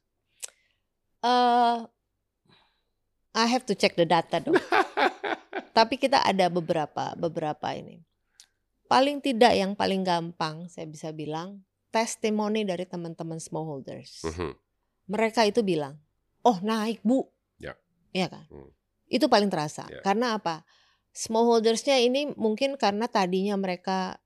Eh, 1.27 1.79
I 3.35 3.47
have 3.51 3.67
to 3.67 3.75
check 3.75 3.99
the 3.99 4.07
data 4.07 4.39
dong. 4.39 4.55
Tapi 5.79 5.95
kita 5.99 6.23
ada 6.23 6.47
beberapa 6.47 7.15
beberapa 7.19 7.75
ini. 7.75 8.08
Paling 8.89 9.21
tidak 9.21 9.53
yang 9.55 9.77
paling 9.77 10.03
gampang 10.03 10.67
saya 10.73 10.89
bisa 10.89 11.13
bilang 11.13 11.63
testimoni 11.93 12.65
dari 12.65 12.85
teman-teman 12.85 13.37
smallholders. 13.41 14.25
Mhm. 14.25 14.53
Mereka 15.09 15.49
itu 15.49 15.65
bilang, 15.65 15.97
"Oh, 16.45 16.61
naik, 16.61 17.01
Bu." 17.05 17.29
Ya. 17.57 17.77
Iya 18.13 18.29
kan? 18.29 18.45
Hmm. 18.49 18.71
Itu 19.09 19.29
paling 19.29 19.49
terasa. 19.49 19.89
Ya. 19.89 20.05
Karena 20.05 20.37
apa? 20.37 20.65
Smallholdersnya 21.17 21.97
ini 22.01 22.29
mungkin 22.37 22.77
karena 22.77 23.09
tadinya 23.09 23.57
mereka 23.57 24.21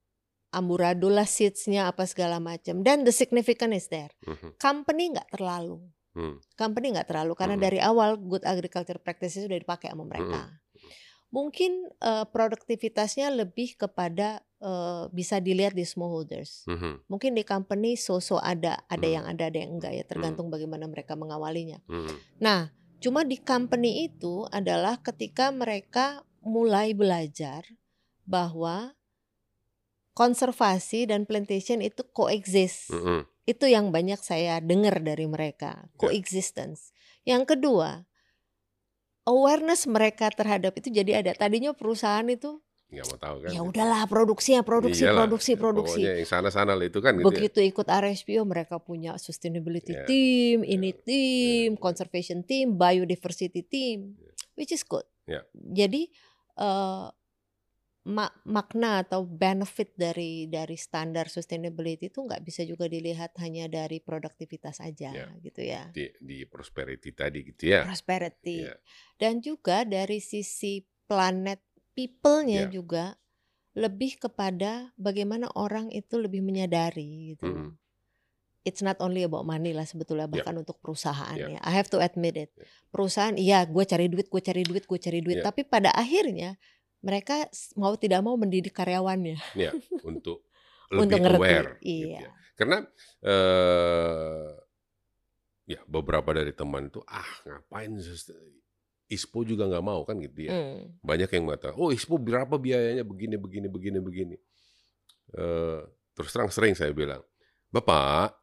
amburadul 0.52 1.16
lah 1.16 1.24
seeds-nya 1.24 1.88
apa 1.88 2.04
segala 2.04 2.36
macam 2.36 2.84
dan 2.84 3.06
the 3.06 3.14
significant 3.14 3.72
is 3.72 3.88
there. 3.88 4.12
Mhm. 4.26 4.58
Company 4.60 5.14
nggak 5.16 5.30
terlalu. 5.32 5.80
Hmm. 6.12 6.36
Company 6.60 6.92
nggak 6.92 7.08
terlalu 7.08 7.32
karena 7.32 7.56
Mhm. 7.56 7.62
dari 7.64 7.78
awal 7.80 8.20
good 8.20 8.44
agriculture 8.44 9.00
practices 9.00 9.48
sudah 9.48 9.56
dipakai 9.56 9.96
sama 9.96 10.04
mereka. 10.04 10.60
Mungkin 11.32 11.88
eh, 11.96 12.26
produktivitasnya 12.28 13.32
lebih 13.32 13.80
kepada 13.80 14.44
eh, 14.62 15.04
bisa 15.10 15.42
dilihat 15.42 15.74
di 15.74 15.82
smallholders. 15.82 16.62
Mhm. 16.70 17.10
Mungkin 17.10 17.34
di 17.34 17.42
company 17.42 17.98
so-so 17.98 18.38
ada, 18.38 18.78
ada 18.86 19.02
Hmm. 19.04 19.16
yang 19.18 19.24
ada, 19.26 19.50
ada 19.50 19.58
yang 19.58 19.74
enggak 19.76 19.92
ya, 19.92 20.04
tergantung 20.06 20.48
bagaimana 20.54 20.86
mereka 20.86 21.18
mengawalinya. 21.18 21.82
Mhm. 21.90 22.14
Nah, 22.38 22.70
cuma 23.02 23.26
di 23.26 23.36
company 23.42 24.06
itu 24.06 24.46
adalah 24.54 25.02
ketika 25.02 25.50
mereka 25.50 26.22
mulai 26.46 26.94
belajar 26.94 27.66
bahwa 28.22 28.94
konservasi 30.14 31.08
dan 31.08 31.24
plantation 31.24 31.80
itu 31.82 32.04
coexist. 32.12 32.92
Mhm. 32.92 33.26
Itu 33.42 33.66
yang 33.66 33.90
banyak 33.90 34.22
saya 34.22 34.62
dengar 34.62 35.02
dari 35.02 35.26
mereka, 35.26 35.90
Ya. 35.90 35.98
coexistence. 35.98 36.94
Yang 37.26 37.56
kedua, 37.58 38.06
awareness 39.26 39.86
mereka 39.90 40.30
terhadap 40.30 40.78
itu 40.78 40.94
jadi 40.94 41.22
ada. 41.26 41.34
Tadinya 41.34 41.74
perusahaan 41.74 42.26
itu 42.30 42.62
Nggak 42.92 43.06
mau 43.08 43.18
tahu 43.18 43.36
kan? 43.40 43.50
ya 43.50 43.60
udahlah 43.64 44.02
produksinya 44.04 44.60
produksi 44.60 45.02
Iyalah, 45.02 45.24
produksi 45.24 45.52
produksi. 45.56 46.00
Pokoknya 46.04 46.12
yang 46.20 46.28
sana-sana 46.28 46.72
lah 46.76 46.84
itu 46.84 47.00
kan 47.00 47.16
gitu 47.16 47.24
ya. 47.24 47.28
Begitu 47.32 47.58
ikut 47.64 47.86
RSPO 47.88 48.42
mereka 48.44 48.76
punya 48.78 49.16
sustainability 49.16 49.96
Ya, 49.96 50.04
team, 50.04 50.60
ini 50.60 50.92
ya, 50.92 50.98
team, 51.00 51.68
ya. 51.72 51.80
conservation 51.80 52.44
team, 52.44 52.76
biodiversity 52.76 53.64
team, 53.64 54.20
which 54.54 54.70
is 54.70 54.84
good. 54.84 55.08
Ya. 55.24 55.40
Jadi 55.56 56.12
eh, 56.52 57.06
ma- 58.02 58.36
makna 58.44 59.06
atau 59.06 59.22
benefit 59.22 59.94
dari 59.94 60.50
dari 60.50 60.74
standar 60.74 61.30
sustainability 61.30 62.10
itu 62.10 62.20
nggak 62.20 62.42
bisa 62.42 62.66
juga 62.66 62.90
dilihat 62.90 63.32
hanya 63.40 63.70
dari 63.70 64.02
produktivitas 64.02 64.82
aja 64.82 65.14
Ya. 65.14 65.26
gitu 65.40 65.64
ya. 65.64 65.88
Di, 65.94 66.12
di 66.20 66.44
prosperity 66.44 67.14
tadi 67.14 67.40
gitu 67.46 67.72
ya. 67.72 67.86
Prosperity 67.86 68.68
Ya. 68.68 68.74
dan 69.16 69.40
juga 69.40 69.88
dari 69.88 70.20
sisi 70.20 70.82
planet 71.06 71.71
people-nya 71.92 72.66
Ya. 72.66 72.70
juga 72.72 73.04
lebih 73.72 74.16
kepada 74.18 74.92
bagaimana 74.94 75.48
orang 75.52 75.88
itu 75.88 76.16
lebih 76.16 76.40
menyadari 76.40 77.32
gitu. 77.32 77.48
Mhm. 77.48 77.70
It's 78.62 78.78
not 78.78 79.00
only 79.00 79.22
about 79.22 79.42
money 79.42 79.72
lah 79.72 79.82
sebetulnya 79.82 80.24
Ya. 80.24 80.32
bahkan 80.32 80.54
untuk 80.56 80.78
perusahaan 80.78 81.34
Ya. 81.34 81.48
ya. 81.48 81.60
I 81.60 81.72
have 81.72 81.88
to 81.88 81.98
admit 81.98 82.36
it. 82.36 82.50
Ya. 82.52 82.62
Perusahaan 82.88 83.34
iya 83.34 83.64
gue 83.64 83.82
cari 83.82 84.06
duit, 84.06 84.28
gue 84.28 84.38
cari 84.40 84.62
duit, 84.62 84.84
gue 84.84 84.98
cari 84.98 85.18
duit. 85.18 85.40
Ya. 85.40 85.44
Tapi 85.44 85.64
pada 85.64 85.90
akhirnya 85.90 86.54
mereka 87.00 87.48
mau 87.74 87.96
tidak 87.96 88.22
mau 88.22 88.36
mendidik 88.36 88.70
karyawannya 88.70 89.34
Ya, 89.54 89.74
untuk 90.02 90.46
untuk 90.94 91.10
lebih 91.10 91.20
ngerti. 91.24 91.40
aware. 91.40 91.70
gitu 91.80 92.06
Iya. 92.06 92.20
ya. 92.20 92.30
Karena 92.54 92.76
eh 93.22 94.48
ya 95.64 95.80
beberapa 95.86 96.30
dari 96.30 96.52
teman 96.52 96.86
itu 96.86 97.00
ah 97.02 97.26
ngapain 97.42 97.96
ISPO 99.12 99.44
juga 99.44 99.68
nggak 99.68 99.84
mau 99.84 100.00
kan 100.08 100.16
gitu 100.16 100.48
ya. 100.48 100.52
Hmm. 100.56 100.96
Banyak 101.04 101.28
yang 101.28 101.44
mengatakan, 101.44 101.76
oh 101.76 101.92
ISPO 101.92 102.16
berapa 102.16 102.56
biayanya 102.56 103.04
begini 103.04 103.36
begini 103.36 103.68
begini 103.68 103.98
begini. 104.00 104.36
Eh 105.36 105.80
terus 106.16 106.32
terang 106.32 106.48
sering 106.48 106.72
saya 106.72 106.92
bilang, 106.96 107.20
Bapak, 107.68 108.36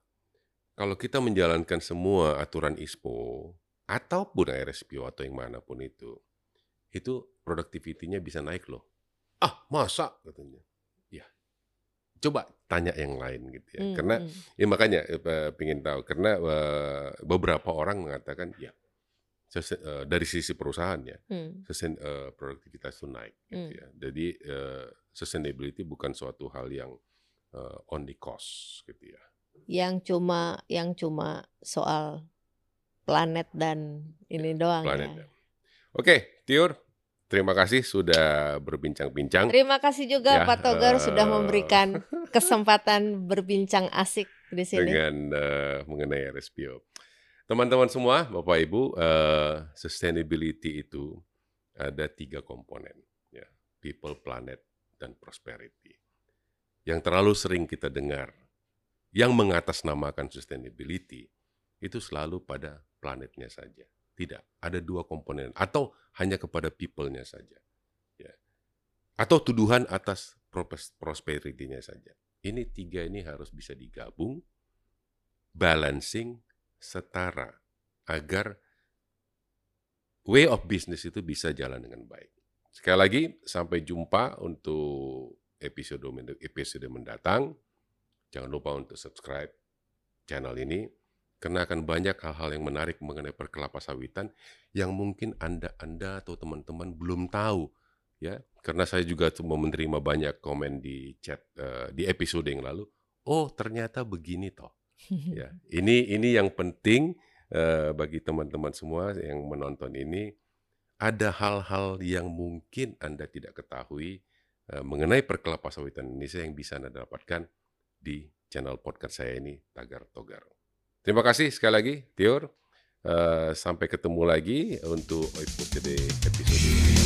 kalau 0.77 0.95
kita 0.95 1.17
menjalankan 1.19 1.81
semua 1.81 2.37
aturan 2.41 2.77
ISPO 2.77 3.51
ataupun 3.89 4.47
RSPO 4.53 5.05
atau 5.09 5.25
yang 5.25 5.37
mana 5.37 5.57
pun 5.59 5.81
itu, 5.81 6.17
itu 6.93 7.25
produktivitinya 7.41 8.21
bisa 8.21 8.45
naik 8.45 8.69
loh. 8.69 8.85
Ah 9.41 9.65
masa 9.73 10.13
katanya. 10.21 10.61
Ya, 11.09 11.25
coba 12.21 12.45
tanya 12.69 12.93
yang 12.93 13.17
lain 13.17 13.49
gitu 13.49 13.69
ya. 13.75 13.81
Hmm, 13.81 13.95
Karena 13.97 14.15
hmm. 14.21 14.55
Ya 14.55 14.65
makanya 14.69 14.99
eh, 15.09 15.51
pengen 15.57 15.81
tahu 15.81 16.05
karena 16.05 16.31
eh, 16.37 17.09
beberapa 17.25 17.69
orang 17.73 18.05
mengatakan 18.05 18.53
ya 18.61 18.69
eh, 19.51 20.03
dari 20.05 20.23
sisi 20.23 20.53
perusahaan 20.53 21.01
ya 21.01 21.17
Hmm. 21.25 21.63
sesen, 21.63 21.95
eh, 21.95 22.29
produktivitas 22.31 22.93
itu 22.95 23.07
naik 23.07 23.33
gitu 23.45 23.57
Hmm. 23.59 23.71
ya. 23.73 23.87
Jadi 23.99 24.25
eh, 24.37 24.85
sustainability 25.09 25.81
bukan 25.81 26.13
suatu 26.13 26.47
hal 26.49 26.69
yang 26.69 26.93
eh, 27.49 27.77
on 27.89 28.05
the 28.05 28.13
cost 28.13 28.81
gitu 28.83 29.09
ya. 29.09 29.21
Yang 29.65 29.93
cuma 30.07 30.41
yang 30.67 30.93
cuma 30.93 31.41
soal 31.59 32.23
planet 33.01 33.49
dan 33.51 34.05
ini 34.27 34.53
doang 34.53 34.85
Planet. 34.85 35.09
ya. 35.09 35.25
ya. 35.25 35.27
Oke, 35.91 36.45
Tiur, 36.45 36.77
terima 37.25 37.57
kasih 37.57 37.81
sudah 37.81 38.57
berbincang-bincang 38.59 39.49
Terima 39.49 39.81
kasih 39.81 40.05
juga 40.05 40.41
Ya, 40.41 40.45
Pak 40.45 40.61
Togar 40.61 41.01
sudah 41.01 41.25
eh, 41.25 41.31
memberikan 41.31 41.87
kesempatan 42.35 43.25
berbincang 43.25 43.89
asik 43.89 44.29
di 44.49 44.61
sini. 44.61 44.85
dengan 44.85 45.13
eh, 45.33 45.77
mengenai 45.85 46.29
RSPO. 46.29 46.85
Teman-teman 47.49 47.89
semua, 47.89 48.29
Bapak 48.29 48.61
Ibu, 48.61 48.93
eh, 48.93 49.55
sustainability 49.73 50.85
itu 50.85 51.17
ada 51.73 52.05
tiga 52.05 52.45
komponen, 52.45 52.93
ya, 53.33 53.41
people, 53.81 54.13
planet, 54.21 54.61
dan 55.01 55.17
prosperity. 55.17 55.97
Yang 56.85 56.99
terlalu 57.01 57.33
sering 57.33 57.65
kita 57.65 57.89
dengar, 57.89 58.29
yang 59.09 59.33
mengatasnamakan 59.33 60.29
sustainability 60.29 61.25
itu 61.81 61.97
selalu 61.97 62.45
pada 62.45 62.85
planetnya 63.01 63.49
saja. 63.49 63.89
Tidak, 64.13 64.61
ada 64.61 64.77
dua 64.77 65.09
komponen, 65.09 65.49
atau 65.57 65.89
hanya 66.21 66.37
kepada 66.37 66.69
people-nya 66.69 67.25
saja. 67.25 67.57
Ya. 68.21 68.29
Atau 69.17 69.41
tuduhan 69.41 69.89
atas 69.89 70.37
prosperity-nya 71.01 71.81
saja. 71.81 72.13
Ini 72.45 72.69
tiga 72.69 73.01
ini 73.09 73.25
harus 73.25 73.49
bisa 73.49 73.73
digabung, 73.73 74.37
balancing, 75.49 76.45
setara, 76.79 77.51
agar 78.07 78.57
way 80.25 80.47
of 80.47 80.65
business 80.65 81.05
itu 81.05 81.19
bisa 81.21 81.53
jalan 81.53 81.83
dengan 81.83 82.07
baik. 82.07 82.31
Sekali 82.73 82.97
lagi, 82.97 83.23
sampai 83.43 83.83
jumpa 83.83 84.39
untuk 84.39 85.37
episode 85.59 86.01
episode 86.39 86.87
mendatang. 86.87 87.53
Jangan 88.31 88.49
lupa 88.49 88.73
untuk 88.77 88.95
subscribe 88.95 89.51
channel 90.23 90.55
ini, 90.55 90.85
karena 91.39 91.63
akan 91.63 91.87
banyak 91.87 92.19
hal-hal 92.19 92.49
yang 92.51 92.67
menarik 92.67 92.99
mengenai 92.99 93.31
perkelapa 93.31 93.79
sawitan 93.79 94.27
yang 94.75 94.91
mungkin 94.91 95.33
anda 95.39 95.71
anda 95.79 96.19
atau 96.19 96.35
teman-teman 96.35 96.91
belum 96.93 97.31
tahu 97.31 97.71
ya 98.19 98.43
karena 98.59 98.83
saya 98.83 99.07
juga 99.07 99.31
cuma 99.31 99.55
menerima 99.55 100.03
banyak 100.03 100.43
komen 100.43 100.83
di 100.83 101.15
chat 101.23 101.39
eh, 101.55 101.95
di 101.95 102.03
episode 102.03 102.51
yang 102.51 102.59
lalu 102.59 102.83
oh 103.31 103.47
ternyata 103.55 104.03
begini 104.03 104.51
toh 104.51 104.75
ya 105.07 105.49
ini 105.79 106.11
ini 106.11 106.35
yang 106.35 106.51
penting 106.51 107.15
eh, 107.53 107.95
bagi 107.95 108.19
teman-teman 108.19 108.75
semua 108.75 109.15
yang 109.15 109.45
menonton 109.47 109.95
ini 109.95 110.35
ada 110.99 111.31
hal-hal 111.31 112.03
yang 112.03 112.27
mungkin 112.27 112.99
anda 112.99 113.23
tidak 113.25 113.55
ketahui 113.63 114.19
eh, 114.69 114.83
mengenai 114.83 115.23
perkelapa 115.23 115.71
sawitan 115.71 116.11
Indonesia 116.11 116.43
yang 116.43 116.51
bisa 116.51 116.75
anda 116.75 116.91
dapatkan 116.91 117.47
di 117.99 118.27
channel 118.51 118.81
podcast 118.81 119.21
saya 119.21 119.37
ini 119.37 119.61
Tagar 119.71 120.09
Togar. 120.09 120.43
Terima 120.99 121.23
kasih 121.23 121.53
sekali 121.53 121.73
lagi 121.73 121.95
Tior. 122.17 122.51
Eh, 122.99 123.55
sampai 123.55 123.87
ketemu 123.87 124.27
lagi 124.27 124.75
untuk 124.83 125.31
episode 125.39 125.95
episode 126.27 126.98